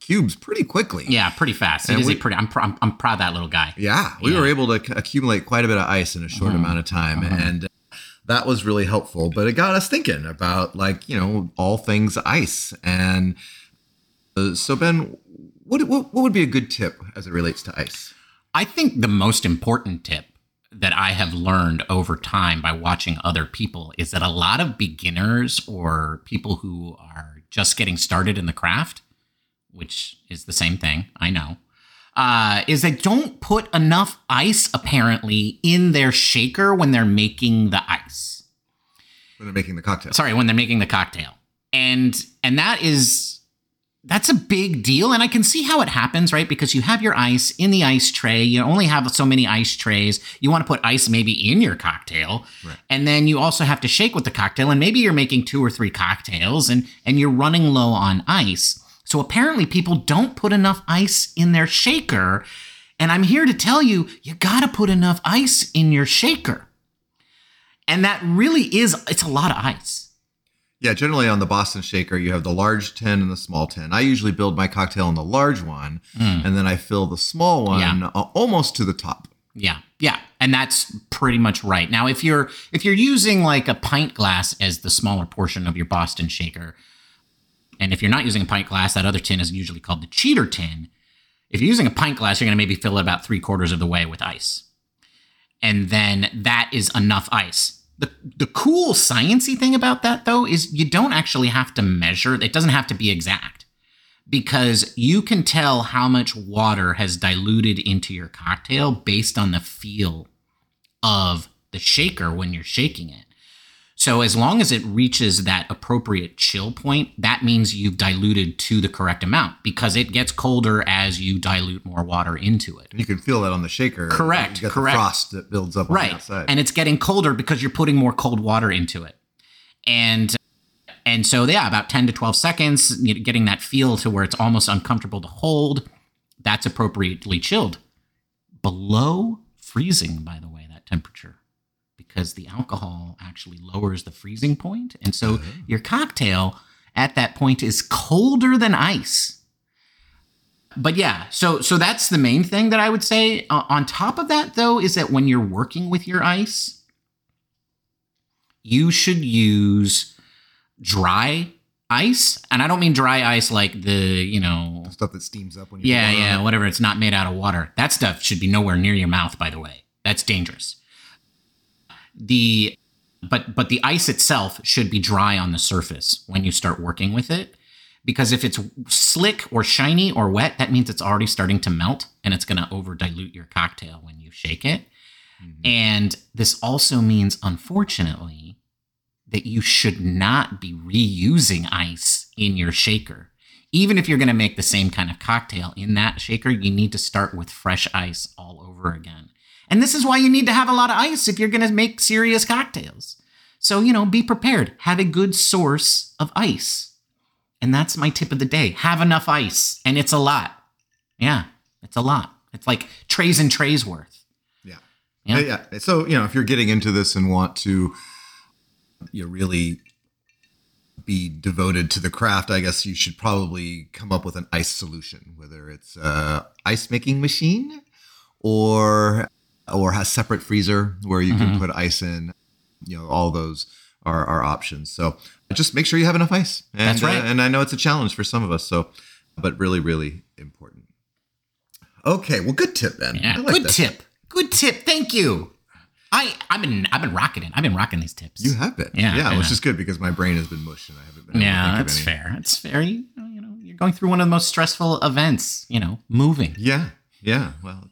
cubes 0.00 0.36
pretty 0.36 0.62
quickly. 0.64 1.04
yeah, 1.08 1.28
pretty 1.30 1.52
fast. 1.52 1.88
It 1.88 1.92
And 1.94 2.00
is 2.02 2.06
we- 2.06 2.14
a 2.14 2.16
pretty. 2.16 2.36
I'm, 2.36 2.46
pr- 2.48 2.60
I'm, 2.60 2.78
I'm 2.80 2.96
proud 2.96 3.14
of 3.14 3.18
that 3.18 3.32
little 3.32 3.48
guy. 3.48 3.74
Yeah, 3.76 4.14
we 4.22 4.32
Yeah. 4.32 4.40
were 4.40 4.46
able 4.46 4.66
to 4.78 4.84
c- 4.84 4.92
accumulate 4.96 5.44
quite 5.44 5.64
a 5.64 5.68
bit 5.68 5.76
of 5.76 5.86
ice 5.88 6.14
in 6.16 6.24
a 6.24 6.28
short 6.28 6.50
Uh-huh. 6.50 6.58
amount 6.58 6.78
of 6.78 6.84
time, 6.84 7.24
and 7.24 7.64
uh, 7.64 7.68
that 8.26 8.46
was 8.46 8.64
really 8.64 8.84
helpful. 8.86 9.28
But 9.28 9.48
it 9.48 9.52
got 9.54 9.74
us 9.74 9.88
thinking 9.88 10.24
about 10.24 10.76
like 10.76 11.08
you 11.08 11.18
know 11.18 11.50
all 11.56 11.78
things 11.78 12.16
ice, 12.18 12.72
and 12.84 13.34
uh, 14.36 14.54
so 14.54 14.76
Ben, 14.76 15.16
what, 15.64 15.82
what 15.84 16.14
what 16.14 16.22
would 16.22 16.32
be 16.32 16.42
a 16.42 16.46
good 16.46 16.70
tip 16.70 17.02
as 17.16 17.26
it 17.26 17.32
relates 17.32 17.62
to 17.64 17.74
ice? 17.78 18.14
I 18.54 18.64
think 18.64 19.00
the 19.00 19.08
most 19.08 19.44
important 19.44 20.04
tip 20.04 20.24
that 20.70 20.92
I 20.92 21.12
have 21.12 21.32
learned 21.32 21.84
over 21.88 22.16
time 22.16 22.60
by 22.60 22.72
watching 22.72 23.18
other 23.24 23.44
people 23.44 23.92
is 23.96 24.10
that 24.10 24.22
a 24.22 24.28
lot 24.28 24.60
of 24.60 24.78
beginners 24.78 25.60
or 25.66 26.22
people 26.24 26.56
who 26.56 26.96
are 26.98 27.42
just 27.50 27.76
getting 27.76 27.96
started 27.96 28.36
in 28.36 28.46
the 28.46 28.52
craft, 28.52 29.02
which 29.70 30.18
is 30.28 30.44
the 30.44 30.52
same 30.52 30.76
thing, 30.76 31.06
I 31.16 31.30
know, 31.30 31.56
uh, 32.16 32.64
is 32.66 32.82
they 32.82 32.90
don't 32.90 33.40
put 33.40 33.72
enough 33.74 34.18
ice 34.28 34.68
apparently 34.74 35.60
in 35.62 35.92
their 35.92 36.12
shaker 36.12 36.74
when 36.74 36.90
they're 36.90 37.04
making 37.04 37.70
the 37.70 37.82
ice. 37.90 38.42
When 39.38 39.46
they're 39.46 39.54
making 39.54 39.76
the 39.76 39.82
cocktail. 39.82 40.12
Sorry, 40.12 40.34
when 40.34 40.46
they're 40.46 40.56
making 40.56 40.80
the 40.80 40.86
cocktail. 40.86 41.34
And 41.72 42.20
and 42.42 42.58
that 42.58 42.82
is 42.82 43.27
that's 44.08 44.28
a 44.30 44.34
big 44.34 44.82
deal. 44.82 45.12
And 45.12 45.22
i 45.22 45.28
can 45.28 45.44
see 45.44 45.62
how 45.62 45.80
it 45.80 45.88
happens 45.88 46.32
right? 46.32 46.48
Because 46.48 46.74
you 46.74 46.82
have 46.82 47.02
your 47.02 47.16
ice 47.16 47.52
in 47.58 47.70
the 47.70 47.84
ice 47.84 48.10
tray. 48.10 48.42
You 48.42 48.62
only 48.62 48.86
have 48.86 49.08
so 49.14 49.24
many 49.24 49.46
ice 49.46 49.76
trays. 49.76 50.20
You 50.40 50.50
want 50.50 50.66
to 50.66 50.66
put 50.66 50.80
ice 50.82 51.08
maybe 51.08 51.32
in 51.32 51.60
your 51.60 51.76
cocktail. 51.76 52.44
Right. 52.64 52.76
and 52.90 53.06
then 53.06 53.28
you 53.28 53.38
also 53.38 53.64
have 53.64 53.80
to 53.82 53.88
shake 53.88 54.14
with 54.14 54.24
the 54.24 54.30
cocktail. 54.30 54.70
And 54.70 54.80
maybe 54.80 55.00
you're 55.00 55.12
making 55.12 55.44
two 55.44 55.64
or 55.64 55.70
three 55.70 55.90
cocktails 55.90 56.68
and 56.68 56.86
and 57.06 57.18
you're 57.18 57.30
running 57.30 57.64
low 57.64 57.90
on 57.90 58.24
ice. 58.26 58.82
So 59.04 59.20
apparently 59.20 59.66
people 59.66 59.96
don't 59.96 60.36
put 60.36 60.52
enough 60.52 60.82
ice 60.88 61.32
in 61.36 61.52
their 61.52 61.66
shaker. 61.66 62.44
And 62.98 63.12
i'm 63.12 63.22
here 63.22 63.46
to 63.46 63.54
tell 63.54 63.82
you 63.82 64.08
you 64.22 64.34
got 64.34 64.60
to 64.60 64.68
put 64.68 64.90
enough 64.90 65.20
ice 65.24 65.70
in 65.72 65.92
your 65.92 66.06
shaker. 66.06 66.66
And 67.86 68.04
that 68.04 68.20
really 68.22 68.64
is 68.76 68.94
it's 69.08 69.22
a 69.22 69.28
lot 69.28 69.50
of 69.50 69.64
ice 69.64 70.07
yeah, 70.80 70.94
generally 70.94 71.28
on 71.28 71.40
the 71.40 71.46
Boston 71.46 71.82
Shaker, 71.82 72.16
you 72.16 72.32
have 72.32 72.44
the 72.44 72.52
large 72.52 72.94
tin 72.94 73.20
and 73.20 73.30
the 73.30 73.36
small 73.36 73.66
tin. 73.66 73.92
I 73.92 74.00
usually 74.00 74.30
build 74.30 74.56
my 74.56 74.68
cocktail 74.68 75.08
in 75.08 75.16
the 75.16 75.24
large 75.24 75.60
one, 75.60 76.00
mm. 76.16 76.44
and 76.44 76.56
then 76.56 76.68
I 76.68 76.76
fill 76.76 77.06
the 77.06 77.18
small 77.18 77.64
one 77.64 77.80
yeah. 78.00 78.08
almost 78.08 78.76
to 78.76 78.84
the 78.84 78.92
top. 78.92 79.26
Yeah, 79.54 79.78
yeah, 79.98 80.20
and 80.38 80.54
that's 80.54 80.94
pretty 81.10 81.38
much 81.38 81.64
right. 81.64 81.90
Now, 81.90 82.06
if 82.06 82.22
you're 82.22 82.48
if 82.70 82.84
you're 82.84 82.94
using 82.94 83.42
like 83.42 83.66
a 83.66 83.74
pint 83.74 84.14
glass 84.14 84.54
as 84.60 84.80
the 84.80 84.90
smaller 84.90 85.26
portion 85.26 85.66
of 85.66 85.76
your 85.76 85.86
Boston 85.86 86.28
Shaker, 86.28 86.76
and 87.80 87.92
if 87.92 88.00
you're 88.00 88.10
not 88.10 88.24
using 88.24 88.42
a 88.42 88.46
pint 88.46 88.68
glass, 88.68 88.94
that 88.94 89.04
other 89.04 89.18
tin 89.18 89.40
is 89.40 89.50
usually 89.50 89.80
called 89.80 90.00
the 90.00 90.06
cheater 90.06 90.46
tin. 90.46 90.88
If 91.50 91.60
you're 91.60 91.68
using 91.68 91.88
a 91.88 91.90
pint 91.90 92.18
glass, 92.18 92.40
you're 92.40 92.46
going 92.46 92.56
to 92.56 92.62
maybe 92.62 92.76
fill 92.76 92.98
it 92.98 93.00
about 93.00 93.24
three 93.24 93.40
quarters 93.40 93.72
of 93.72 93.80
the 93.80 93.86
way 93.86 94.06
with 94.06 94.22
ice, 94.22 94.62
and 95.60 95.88
then 95.88 96.30
that 96.32 96.70
is 96.72 96.88
enough 96.94 97.28
ice 97.32 97.77
the, 97.98 98.10
the 98.36 98.46
cool 98.46 98.94
sciency 98.94 99.58
thing 99.58 99.74
about 99.74 100.02
that 100.02 100.24
though 100.24 100.46
is 100.46 100.72
you 100.72 100.88
don't 100.88 101.12
actually 101.12 101.48
have 101.48 101.74
to 101.74 101.82
measure. 101.82 102.34
It 102.34 102.52
doesn't 102.52 102.70
have 102.70 102.86
to 102.88 102.94
be 102.94 103.10
exact 103.10 103.64
because 104.28 104.92
you 104.96 105.22
can 105.22 105.42
tell 105.42 105.82
how 105.82 106.08
much 106.08 106.36
water 106.36 106.94
has 106.94 107.16
diluted 107.16 107.78
into 107.78 108.14
your 108.14 108.28
cocktail 108.28 108.92
based 108.92 109.38
on 109.38 109.50
the 109.50 109.60
feel 109.60 110.28
of 111.02 111.48
the 111.72 111.78
shaker 111.78 112.30
when 112.30 112.52
you're 112.52 112.62
shaking 112.62 113.10
it 113.10 113.24
so 113.98 114.20
as 114.20 114.36
long 114.36 114.60
as 114.60 114.70
it 114.70 114.84
reaches 114.84 115.42
that 115.42 115.66
appropriate 115.68 116.36
chill 116.36 116.70
point, 116.70 117.10
that 117.18 117.42
means 117.42 117.74
you've 117.74 117.96
diluted 117.96 118.56
to 118.60 118.80
the 118.80 118.88
correct 118.88 119.24
amount 119.24 119.56
because 119.64 119.96
it 119.96 120.12
gets 120.12 120.30
colder 120.30 120.84
as 120.86 121.20
you 121.20 121.40
dilute 121.40 121.84
more 121.84 122.04
water 122.04 122.36
into 122.36 122.78
it. 122.78 122.94
You 122.94 123.04
can 123.04 123.18
feel 123.18 123.40
that 123.40 123.50
on 123.50 123.62
the 123.62 123.68
shaker. 123.68 124.08
Correct. 124.08 124.62
You 124.62 124.70
correct. 124.70 124.94
The 124.94 124.98
frost 124.98 125.30
that 125.32 125.50
builds 125.50 125.76
up 125.76 125.90
right. 125.90 126.04
on 126.04 126.08
the 126.10 126.14
outside. 126.14 126.46
And 126.48 126.60
it's 126.60 126.70
getting 126.70 126.96
colder 126.96 127.34
because 127.34 127.60
you're 127.60 127.72
putting 127.72 127.96
more 127.96 128.12
cold 128.12 128.38
water 128.38 128.70
into 128.70 129.02
it. 129.02 129.16
And 129.84 130.36
and 131.04 131.26
so 131.26 131.42
yeah, 131.46 131.66
about 131.66 131.90
10 131.90 132.06
to 132.06 132.12
12 132.12 132.36
seconds, 132.36 132.94
getting 133.00 133.46
that 133.46 133.60
feel 133.60 133.96
to 133.96 134.10
where 134.10 134.22
it's 134.22 134.38
almost 134.38 134.68
uncomfortable 134.68 135.20
to 135.22 135.28
hold, 135.28 135.90
that's 136.40 136.66
appropriately 136.66 137.40
chilled. 137.40 137.78
Below 138.62 139.40
freezing, 139.56 140.18
by 140.18 140.38
the 140.40 140.48
way, 140.48 140.68
that 140.70 140.86
temperature 140.86 141.38
because 142.08 142.34
the 142.34 142.48
alcohol 142.48 143.16
actually 143.20 143.58
lowers 143.60 144.02
the 144.02 144.10
freezing 144.10 144.56
point. 144.56 144.96
And 145.02 145.14
so 145.14 145.34
uh-huh. 145.34 145.52
your 145.66 145.78
cocktail 145.78 146.58
at 146.96 147.14
that 147.14 147.34
point 147.34 147.62
is 147.62 147.82
colder 147.82 148.58
than 148.58 148.74
ice. 148.74 149.42
But 150.76 150.96
yeah, 150.96 151.28
so 151.30 151.60
so 151.60 151.76
that's 151.76 152.08
the 152.08 152.18
main 152.18 152.44
thing 152.44 152.70
that 152.70 152.80
I 152.80 152.90
would 152.90 153.02
say. 153.02 153.46
Uh, 153.50 153.64
on 153.68 153.86
top 153.86 154.18
of 154.18 154.28
that 154.28 154.54
though 154.54 154.80
is 154.80 154.94
that 154.94 155.10
when 155.10 155.26
you're 155.26 155.40
working 155.40 155.90
with 155.90 156.06
your 156.06 156.22
ice, 156.22 156.82
you 158.62 158.90
should 158.90 159.24
use 159.24 160.16
dry 160.80 161.50
ice 161.90 162.40
and 162.50 162.62
i 162.62 162.66
don't 162.66 162.80
mean 162.80 162.92
dry 162.92 163.24
ice 163.24 163.50
like 163.50 163.72
the 163.82 163.90
you 163.90 164.38
know 164.38 164.84
stuff 164.90 165.10
that 165.12 165.22
steams 165.22 165.56
up 165.56 165.72
when 165.72 165.80
you 165.80 165.92
yeah 165.92 166.10
yeah 166.12 166.42
whatever 166.42 166.66
it's 166.66 166.80
not 166.80 166.98
made 166.98 167.14
out 167.14 167.26
of 167.26 167.36
water 167.36 167.72
that 167.76 167.92
stuff 167.92 168.22
should 168.22 168.38
be 168.38 168.46
nowhere 168.46 168.76
near 168.76 168.94
your 168.94 169.08
mouth 169.08 169.38
by 169.38 169.48
the 169.50 169.58
way 169.58 169.84
that's 170.04 170.22
dangerous 170.22 170.76
the 172.14 172.76
but 173.22 173.54
but 173.54 173.68
the 173.68 173.80
ice 173.82 174.08
itself 174.08 174.60
should 174.62 174.90
be 174.90 174.98
dry 174.98 175.38
on 175.38 175.52
the 175.52 175.58
surface 175.58 176.24
when 176.26 176.44
you 176.44 176.52
start 176.52 176.80
working 176.80 177.12
with 177.12 177.30
it. 177.30 177.54
Because 178.04 178.32
if 178.32 178.44
it's 178.44 178.58
slick 178.88 179.46
or 179.52 179.64
shiny 179.64 180.10
or 180.12 180.30
wet 180.30 180.54
that 180.58 180.72
means 180.72 180.88
it's 180.88 181.02
already 181.02 181.26
starting 181.26 181.60
to 181.60 181.70
melt 181.70 182.06
and 182.24 182.32
it's 182.32 182.44
going 182.44 182.58
to 182.58 182.72
over 182.72 182.94
dilute 182.94 183.34
your 183.34 183.46
cocktail 183.46 184.00
when 184.02 184.20
you 184.20 184.30
shake 184.30 184.64
it. 184.64 184.82
Mm-hmm. 185.40 185.60
and 185.64 186.16
this 186.34 186.58
also 186.60 187.00
means 187.00 187.38
unfortunately 187.44 188.56
that 189.28 189.46
you 189.46 189.60
should 189.60 190.00
not 190.00 190.60
be 190.60 190.72
reusing 190.74 191.68
ice 191.70 192.28
in 192.36 192.56
your 192.56 192.72
shaker. 192.72 193.28
Even 193.70 193.98
if 193.98 194.08
you're 194.08 194.18
going 194.18 194.26
to 194.26 194.34
make 194.34 194.56
the 194.56 194.62
same 194.64 194.90
kind 194.90 195.12
of 195.12 195.20
cocktail 195.20 195.74
in 195.76 195.94
that 195.94 196.20
shaker 196.20 196.50
you 196.50 196.72
need 196.72 196.90
to 196.90 196.98
start 196.98 197.34
with 197.34 197.50
fresh 197.50 197.86
ice 197.94 198.34
all 198.36 198.66
over 198.68 198.92
again 198.92 199.30
and 199.70 199.82
this 199.82 199.94
is 199.94 200.04
why 200.04 200.16
you 200.16 200.28
need 200.28 200.46
to 200.46 200.52
have 200.52 200.68
a 200.68 200.74
lot 200.74 200.90
of 200.90 200.96
ice 200.96 201.28
if 201.28 201.38
you're 201.38 201.48
going 201.48 201.66
to 201.66 201.72
make 201.72 202.00
serious 202.00 202.44
cocktails. 202.44 203.20
So, 203.58 203.80
you 203.80 203.92
know, 203.92 204.06
be 204.06 204.22
prepared. 204.22 204.72
Have 204.80 204.98
a 204.98 205.04
good 205.04 205.34
source 205.34 206.14
of 206.18 206.32
ice. 206.36 206.94
And 207.60 207.74
that's 207.74 207.96
my 207.96 208.08
tip 208.08 208.30
of 208.30 208.38
the 208.38 208.44
day. 208.44 208.70
Have 208.70 209.00
enough 209.00 209.28
ice. 209.28 209.80
And 209.84 209.98
it's 209.98 210.12
a 210.12 210.18
lot. 210.18 210.52
Yeah, 211.18 211.44
it's 211.82 211.96
a 211.96 212.00
lot. 212.00 212.34
It's 212.52 212.66
like 212.66 212.88
trays 213.08 213.40
and 213.40 213.50
trays 213.50 213.84
worth. 213.84 214.24
Yeah. 214.64 214.76
Yeah. 215.24 215.40
yeah. 215.72 215.78
So, 215.78 216.06
you 216.06 216.16
know, 216.16 216.24
if 216.24 216.34
you're 216.34 216.44
getting 216.44 216.68
into 216.68 216.92
this 216.92 217.16
and 217.16 217.30
want 217.30 217.56
to 217.56 217.92
you 219.12 219.24
know, 219.24 219.30
really 219.30 219.80
be 221.04 221.28
devoted 221.28 221.90
to 221.90 222.00
the 222.00 222.10
craft, 222.10 222.50
I 222.50 222.60
guess 222.60 222.86
you 222.86 222.94
should 222.94 223.18
probably 223.18 223.88
come 223.92 224.12
up 224.12 224.24
with 224.24 224.36
an 224.36 224.46
ice 224.52 224.68
solution, 224.68 225.34
whether 225.36 225.70
it's 225.70 225.96
a 225.96 226.46
ice 226.64 226.90
making 226.90 227.20
machine 227.20 227.82
or 228.40 229.28
or 229.72 229.92
has 229.92 230.08
separate 230.08 230.42
freezer 230.42 230.96
where 231.04 231.20
you 231.20 231.34
mm-hmm. 231.34 231.44
can 231.44 231.58
put 231.58 231.70
ice 231.70 232.02
in. 232.02 232.32
You 232.84 232.98
know, 232.98 233.08
all 233.08 233.30
those 233.30 233.66
are, 234.04 234.24
are 234.24 234.42
options. 234.42 234.90
So 234.90 235.16
just 235.52 235.74
make 235.74 235.86
sure 235.86 235.98
you 235.98 236.06
have 236.06 236.14
enough 236.14 236.32
ice. 236.32 236.62
And, 236.72 236.88
That's 236.88 237.02
right. 237.02 237.22
Uh, 237.22 237.26
and 237.26 237.42
I 237.42 237.48
know 237.48 237.60
it's 237.60 237.72
a 237.72 237.76
challenge 237.76 238.14
for 238.14 238.24
some 238.24 238.42
of 238.42 238.50
us. 238.50 238.64
So, 238.64 238.88
but 239.36 239.58
really, 239.58 239.80
really 239.80 240.22
important. 240.36 240.84
Okay, 242.06 242.40
well, 242.40 242.52
good 242.52 242.74
tip 242.74 242.94
then. 242.96 243.16
Yeah, 243.16 243.38
like 243.38 243.62
good 243.62 243.68
tip. 243.68 244.02
Good 244.28 244.52
tip. 244.52 244.84
Thank 244.84 245.12
you. 245.12 245.52
I 246.10 246.34
I've 246.48 246.62
been 246.62 246.86
I've 246.90 247.02
been 247.02 247.14
rocking 247.14 247.42
it. 247.42 247.52
I've 247.54 247.62
been 247.62 247.74
rocking 247.74 248.00
these 248.00 248.14
tips. 248.14 248.42
You 248.42 248.54
have 248.54 248.76
been. 248.76 248.90
Yeah, 248.94 249.14
yeah, 249.16 249.30
yeah. 249.30 249.38
which 249.38 249.50
is 249.50 249.60
good 249.60 249.76
because 249.76 249.98
my 249.98 250.10
brain 250.10 250.36
has 250.36 250.46
been 250.46 250.64
mush 250.64 250.88
and 250.88 250.98
I 250.98 251.02
haven't 251.04 251.32
been. 251.32 251.40
yeah, 251.40 251.76
that's 251.76 251.98
fair. 251.98 252.34
It's 252.38 252.56
fair. 252.56 252.80
You, 252.80 253.04
you 253.16 253.40
know, 253.40 253.56
you're 253.60 253.76
going 253.76 253.92
through 253.92 254.08
one 254.08 254.20
of 254.20 254.26
the 254.26 254.30
most 254.30 254.48
stressful 254.48 255.00
events. 255.00 255.66
You 255.68 255.80
know, 255.80 255.98
moving. 256.08 256.54
Yeah, 256.58 256.90
yeah. 257.22 257.52
Well, 257.62 257.88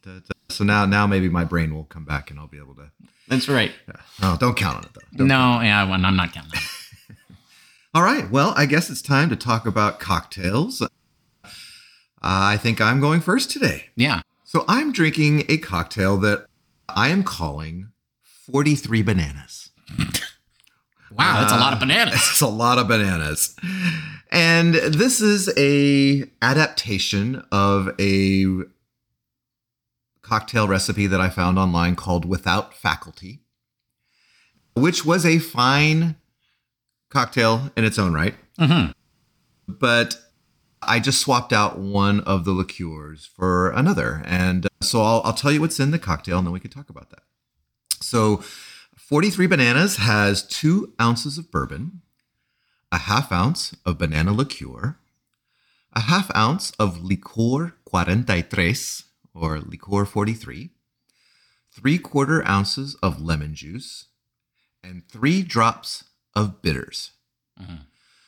so 0.48 0.64
now 0.64 0.86
now 0.86 1.06
maybe 1.06 1.28
my 1.28 1.44
brain 1.44 1.74
will 1.74 1.84
come 1.84 2.04
back 2.04 2.30
and 2.30 2.38
I'll 2.38 2.48
be 2.48 2.58
able 2.58 2.74
to. 2.76 2.90
That's 3.28 3.48
right. 3.48 3.72
Yeah. 3.88 3.94
Oh, 4.22 4.36
don't 4.38 4.56
count 4.56 4.78
on 4.78 4.84
it 4.84 4.90
though. 4.94 5.18
Don't 5.18 5.28
no, 5.28 5.60
yeah, 5.60 5.84
well, 5.84 6.04
I'm 6.04 6.16
not 6.16 6.32
counting. 6.32 6.60
All 7.94 8.02
right. 8.02 8.30
Well, 8.30 8.52
I 8.56 8.66
guess 8.66 8.90
it's 8.90 9.02
time 9.02 9.30
to 9.30 9.36
talk 9.36 9.66
about 9.66 10.00
cocktails. 10.00 10.82
Uh, 10.82 10.88
I 12.20 12.56
think 12.56 12.80
I'm 12.80 13.00
going 13.00 13.20
first 13.20 13.50
today. 13.50 13.86
Yeah. 13.96 14.20
So 14.44 14.64
I'm 14.68 14.92
drinking 14.92 15.44
a 15.48 15.58
cocktail 15.58 16.16
that 16.18 16.46
I 16.88 17.08
am 17.08 17.24
calling 17.24 17.88
43 18.22 19.02
bananas. 19.02 19.70
wow, 21.10 21.40
that's 21.40 21.52
uh, 21.52 21.56
a 21.56 21.60
lot 21.60 21.72
of 21.72 21.78
bananas. 21.80 22.14
It's 22.14 22.40
a 22.40 22.46
lot 22.46 22.78
of 22.78 22.86
bananas. 22.86 23.56
And 24.30 24.74
this 24.74 25.20
is 25.20 25.52
a 25.56 26.24
adaptation 26.42 27.42
of 27.50 27.88
a 27.98 28.64
cocktail 30.26 30.66
recipe 30.66 31.06
that 31.06 31.20
I 31.20 31.28
found 31.28 31.56
online 31.56 31.94
called 31.94 32.24
Without 32.24 32.74
Faculty, 32.74 33.42
which 34.74 35.04
was 35.04 35.24
a 35.24 35.38
fine 35.38 36.16
cocktail 37.10 37.70
in 37.76 37.84
its 37.84 37.96
own 37.96 38.12
right. 38.12 38.34
Mm-hmm. 38.58 38.90
But 39.68 40.18
I 40.82 40.98
just 40.98 41.20
swapped 41.20 41.52
out 41.52 41.78
one 41.78 42.20
of 42.20 42.44
the 42.44 42.50
liqueurs 42.50 43.24
for 43.24 43.70
another. 43.70 44.22
And 44.24 44.66
so 44.82 45.00
I'll, 45.00 45.22
I'll 45.24 45.32
tell 45.32 45.52
you 45.52 45.60
what's 45.60 45.78
in 45.78 45.92
the 45.92 45.98
cocktail 45.98 46.38
and 46.38 46.46
then 46.46 46.52
we 46.52 46.60
can 46.60 46.70
talk 46.70 46.90
about 46.90 47.10
that. 47.10 47.22
So 48.00 48.38
43 48.96 49.46
Bananas 49.46 49.96
has 49.98 50.44
two 50.44 50.92
ounces 51.00 51.38
of 51.38 51.52
bourbon, 51.52 52.02
a 52.90 52.98
half 52.98 53.30
ounce 53.30 53.76
of 53.84 53.98
banana 53.98 54.32
liqueur, 54.32 54.98
a 55.92 56.00
half 56.00 56.34
ounce 56.34 56.72
of 56.72 56.98
Licor 56.98 57.74
43 57.88 58.74
or 59.36 59.60
liqueur 59.60 60.04
43, 60.04 60.70
three 61.70 61.98
quarter 61.98 62.46
ounces 62.46 62.94
of 63.02 63.20
lemon 63.20 63.54
juice, 63.54 64.06
and 64.82 65.06
three 65.08 65.42
drops 65.42 66.04
of 66.34 66.62
bitters. 66.62 67.12
Mhm. 67.60 67.86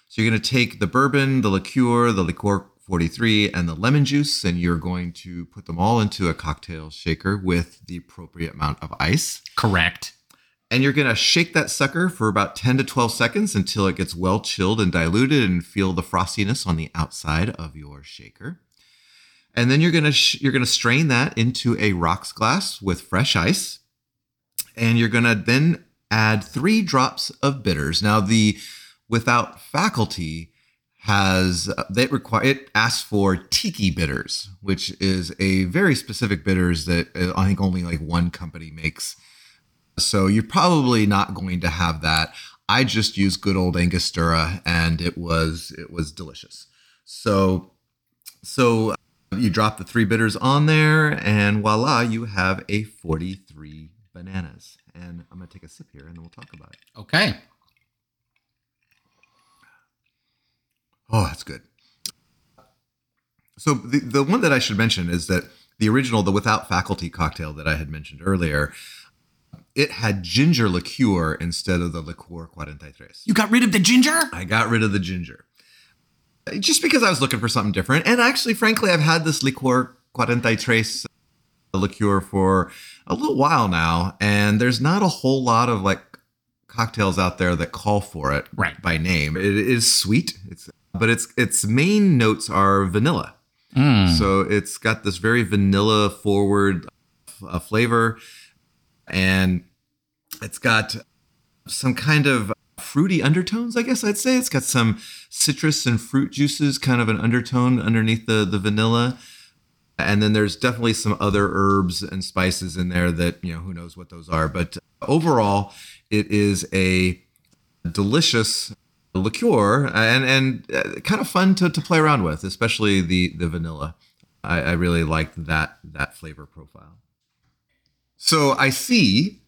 So 0.09 0.23
you're 0.23 0.31
going 0.31 0.41
to 0.41 0.51
take 0.51 0.81
the 0.81 0.87
bourbon, 0.87 1.43
the 1.43 1.51
liqueur, 1.51 2.13
the 2.13 2.23
liqueur 2.23 2.67
43, 2.81 3.53
and 3.53 3.69
the 3.69 3.75
lemon 3.75 4.07
juice, 4.07 4.43
and 4.43 4.59
you're 4.59 4.77
going 4.77 5.13
to 5.13 5.45
put 5.47 5.67
them 5.67 5.79
all 5.79 6.01
into 6.01 6.29
a 6.29 6.35
cocktail 6.35 6.89
shaker 6.89 7.37
with 7.37 7.85
the 7.87 7.99
appropriate 7.99 8.55
amount 8.55 8.83
of 8.83 8.95
ice. 8.99 9.43
Correct. 9.57 10.15
And 10.71 10.83
you're 10.83 10.93
going 10.93 11.09
to 11.09 11.15
shake 11.15 11.53
that 11.53 11.71
sucker 11.71 12.09
for 12.09 12.29
about 12.29 12.57
10 12.57 12.79
to 12.79 12.85
12 12.85 13.13
seconds 13.13 13.55
until 13.55 13.87
it 13.87 13.97
gets 13.97 14.15
well 14.15 14.41
chilled 14.41 14.81
and 14.81 14.91
diluted 14.91 15.49
and 15.49 15.65
feel 15.65 15.93
the 15.93 16.03
frostiness 16.03 16.67
on 16.67 16.77
the 16.77 16.91
outside 16.95 17.51
of 17.51 17.77
your 17.77 18.03
shaker. 18.03 18.61
And 19.55 19.71
then 19.71 19.81
you're 19.81 19.93
to 20.05 20.13
sh- 20.13 20.41
you're 20.41 20.53
to 20.65 20.71
strain 20.71 21.09
that 21.09 21.37
into 21.37 21.77
a 21.79 21.93
rocks 21.93 22.33
glass 22.33 22.81
with 22.81 23.03
fresh 23.03 23.35
ice. 23.37 23.81
And 24.77 24.99
you're 24.99 25.09
to 25.25 25.35
then 25.35 25.85
add 26.11 26.45
3 26.45 26.83
drops 26.83 27.31
of 27.43 27.63
bitters. 27.63 28.03
Now 28.03 28.21
the 28.21 28.59
without 29.09 29.61
faculty 29.61 30.53
has 31.01 31.73
that 31.89 32.13
require 32.13 32.45
it 32.45 32.71
asks 32.75 33.03
for 33.03 33.37
tiki 33.37 33.91
bitters, 33.91 34.51
which 34.61 34.95
is 35.01 35.35
a 35.39 35.65
very 35.65 35.95
specific 35.95 36.45
bitters 36.45 36.85
that 36.87 37.09
uh, 37.17 37.33
I 37.37 37.47
think 37.47 37.61
only 37.61 37.83
like 37.83 38.01
one 38.01 38.31
company 38.31 38.71
makes. 38.71 39.17
So 39.99 40.27
you're 40.27 40.43
probably 40.43 41.07
not 41.07 41.35
going 41.35 41.61
to 41.61 41.69
have 41.69 42.03
that. 42.03 42.35
I 42.69 42.85
just 42.85 43.17
used 43.17 43.41
good 43.41 43.57
old 43.57 43.77
Angostura, 43.77 44.61
and 44.67 45.01
it 45.01 45.17
was 45.17 45.75
it 45.79 45.91
was 45.91 46.13
delicious. 46.13 46.67
So 47.05 47.73
so 48.43 48.95
you 49.37 49.51
drop 49.51 49.79
the 49.79 49.85
three 49.85 50.05
bitters 50.05 50.37
on 50.37 50.67
there, 50.67 51.11
and 51.25 51.61
voila, 51.61 52.01
you 52.01 52.27
have 52.27 52.65
a 52.69 52.85
43 52.85 53.91
bananas. 54.15 54.79
And 54.95 55.25
I'm 55.31 55.39
gonna 55.39 55.47
take 55.47 55.63
a 55.63 55.69
sip 55.69 55.89
here, 55.93 56.07
and 56.07 56.17
then 56.17 56.23
we'll 56.23 56.31
talk 56.31 56.53
about 56.53 56.71
it. 56.73 56.99
Okay. 56.99 57.37
Oh, 61.11 61.25
that's 61.25 61.45
good. 61.45 61.63
So 63.59 63.75
the 63.75 64.01
the 64.01 64.23
one 64.23 64.41
that 64.41 64.53
I 64.53 64.59
should 64.59 64.77
mention 64.77 65.09
is 65.09 65.27
that 65.27 65.45
the 65.79 65.89
original, 65.89 66.23
the 66.23 66.33
without 66.33 66.69
faculty 66.69 67.09
cocktail 67.11 67.53
that 67.55 67.67
I 67.69 67.77
had 67.77 67.89
mentioned 67.89 68.21
earlier, 68.25 68.73
it 69.75 69.93
had 69.93 70.23
ginger 70.23 70.69
liqueur 70.69 71.35
instead 71.35 71.81
of 71.81 71.93
the 71.93 72.01
liqueur 72.01 72.49
43. 72.53 73.09
You 73.25 73.35
got 73.35 73.51
rid 73.51 73.63
of 73.63 73.73
the 73.73 73.79
ginger? 73.79 74.23
I 74.33 74.45
got 74.45 74.69
rid 74.69 74.83
of 74.83 74.93
the 74.93 74.99
ginger. 74.99 75.45
Just 76.59 76.83
because 76.83 77.03
I 77.03 77.11
was 77.11 77.21
looking 77.21 77.41
for 77.41 77.49
something 77.49 77.73
different. 77.73 78.07
And 78.07 78.21
actually, 78.21 78.55
frankly, 78.55 78.91
I've 78.91 79.01
had 79.01 79.25
this 79.25 79.43
liqueur 79.43 79.95
43 80.15 80.85
liqueur 81.75 82.21
for 82.21 82.73
a 83.07 83.15
little 83.15 83.37
while 83.37 83.69
now, 83.69 84.17
and 84.21 84.61
there's 84.61 84.81
not 84.81 85.03
a 85.03 85.09
whole 85.09 85.43
lot 85.45 85.69
of 85.69 85.83
like 85.83 86.01
cocktails 86.67 87.19
out 87.19 87.39
there 87.39 87.55
that 87.57 87.73
call 87.73 88.01
for 88.01 88.33
it 88.33 88.47
Right. 88.55 88.81
by 88.83 88.97
name. 88.99 89.37
It 89.37 89.45
is 89.45 89.93
sweet. 89.93 90.39
It's 90.51 90.69
but 90.93 91.09
its 91.11 91.29
its 91.37 91.65
main 91.65 92.17
notes 92.19 92.49
are 92.51 92.85
vanilla. 92.87 93.35
Mm. 93.77 94.17
So 94.17 94.41
it's 94.41 94.79
got 94.79 95.05
this 95.05 95.19
very 95.19 95.43
vanilla 95.43 96.11
forward 96.11 96.89
uh, 97.47 97.59
flavor, 97.59 98.19
and 99.07 99.65
it's 100.43 100.59
got 100.59 100.97
some 101.67 101.95
kind 101.95 102.27
of 102.27 102.53
fruity 102.89 103.23
undertones. 103.23 103.77
I 103.77 103.83
guess 103.83 104.03
I'd 104.03 104.19
say 104.19 104.37
it's 104.37 104.49
got 104.49 104.63
some 104.63 104.99
citrus 105.29 105.87
and 105.87 106.01
fruit 106.01 106.33
juices, 106.33 106.79
kind 106.79 107.01
of 107.01 107.09
an 107.09 107.21
undertone 107.21 107.81
underneath 107.81 108.27
the 108.27 108.45
the 108.45 108.59
vanilla. 108.59 109.19
And 110.01 110.23
then 110.23 110.33
there's 110.33 110.57
definitely 110.57 110.95
some 110.95 111.17
other 111.21 111.51
herbs 111.53 112.03
and 112.03 112.25
spices 112.25 112.77
in 112.77 112.89
there 112.89 113.11
that 113.13 113.43
you 113.45 113.53
know 113.53 113.61
who 113.61 113.75
knows 113.75 113.97
what 113.97 114.11
those 114.11 114.29
are. 114.29 114.49
But 114.49 114.79
overall, 115.03 115.73
it 116.11 116.31
is 116.31 116.67
a 116.73 117.21
delicious 117.91 118.75
liqueur 119.15 119.87
and 119.87 120.25
and 120.25 120.75
uh, 120.75 121.01
kind 121.01 121.21
of 121.21 121.29
fun 121.29 121.55
to, 121.57 121.69
to 121.69 121.81
play 121.81 121.99
around 121.99 122.23
with, 122.23 122.45
especially 122.45 123.01
the 123.01 123.35
the 123.37 123.49
vanilla. 123.49 123.97
I, 124.45 124.61
I 124.63 124.73
really 124.73 125.05
liked 125.05 125.47
that 125.47 125.79
that 125.85 126.15
flavor 126.15 126.47
profile. 126.47 126.99
So 128.17 128.53
I 128.59 128.71
see, 128.71 129.41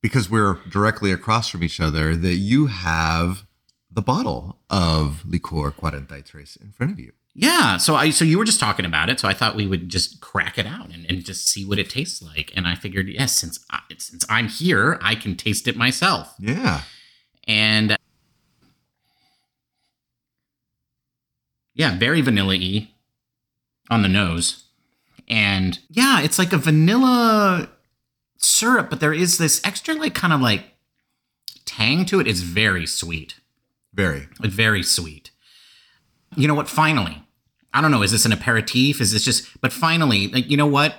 because 0.00 0.30
we're 0.30 0.60
directly 0.68 1.12
across 1.12 1.48
from 1.48 1.64
each 1.64 1.80
other, 1.80 2.14
that 2.14 2.34
you 2.34 2.66
have 2.66 3.44
the 3.90 4.02
bottle 4.02 4.58
of 4.70 5.24
Licor 5.26 5.74
43 5.74 6.44
in 6.60 6.72
front 6.72 6.92
of 6.92 7.00
you. 7.00 7.12
Yeah. 7.34 7.76
So 7.76 7.94
I 7.94 8.10
so 8.10 8.24
you 8.24 8.36
were 8.36 8.44
just 8.44 8.58
talking 8.58 8.84
about 8.84 9.08
it, 9.08 9.20
so 9.20 9.28
I 9.28 9.32
thought 9.32 9.54
we 9.54 9.66
would 9.66 9.88
just 9.88 10.20
crack 10.20 10.58
it 10.58 10.66
out 10.66 10.92
and, 10.92 11.06
and 11.08 11.24
just 11.24 11.48
see 11.48 11.64
what 11.64 11.78
it 11.78 11.88
tastes 11.88 12.20
like. 12.20 12.52
And 12.56 12.66
I 12.66 12.74
figured, 12.74 13.08
yes, 13.08 13.36
since 13.36 13.64
I, 13.70 13.80
since 13.96 14.26
I'm 14.28 14.48
here, 14.48 14.98
I 15.02 15.14
can 15.14 15.36
taste 15.36 15.68
it 15.68 15.76
myself. 15.76 16.34
Yeah. 16.38 16.82
And 17.46 17.96
yeah, 21.74 21.96
very 21.96 22.20
vanilla 22.20 22.56
y 22.56 22.90
on 23.88 24.02
the 24.02 24.08
nose. 24.08 24.64
And 25.28 25.78
yeah, 25.88 26.20
it's 26.20 26.38
like 26.38 26.52
a 26.52 26.58
vanilla 26.58 27.70
syrup, 28.38 28.88
but 28.90 29.00
there 29.00 29.12
is 29.12 29.38
this 29.38 29.60
extra, 29.64 29.94
like, 29.94 30.14
kind 30.14 30.32
of 30.32 30.40
like 30.40 30.64
tang 31.64 32.04
to 32.06 32.20
it. 32.20 32.26
It's 32.26 32.40
very 32.40 32.86
sweet. 32.86 33.34
Very. 33.92 34.28
Very 34.40 34.82
sweet. 34.82 35.30
You 36.36 36.48
know 36.48 36.54
what? 36.54 36.68
Finally, 36.68 37.22
I 37.72 37.80
don't 37.80 37.90
know. 37.90 38.02
Is 38.02 38.12
this 38.12 38.24
an 38.24 38.32
aperitif? 38.32 39.00
Is 39.00 39.12
this 39.12 39.24
just, 39.24 39.60
but 39.60 39.72
finally, 39.72 40.28
like, 40.28 40.50
you 40.50 40.56
know 40.56 40.66
what? 40.66 40.94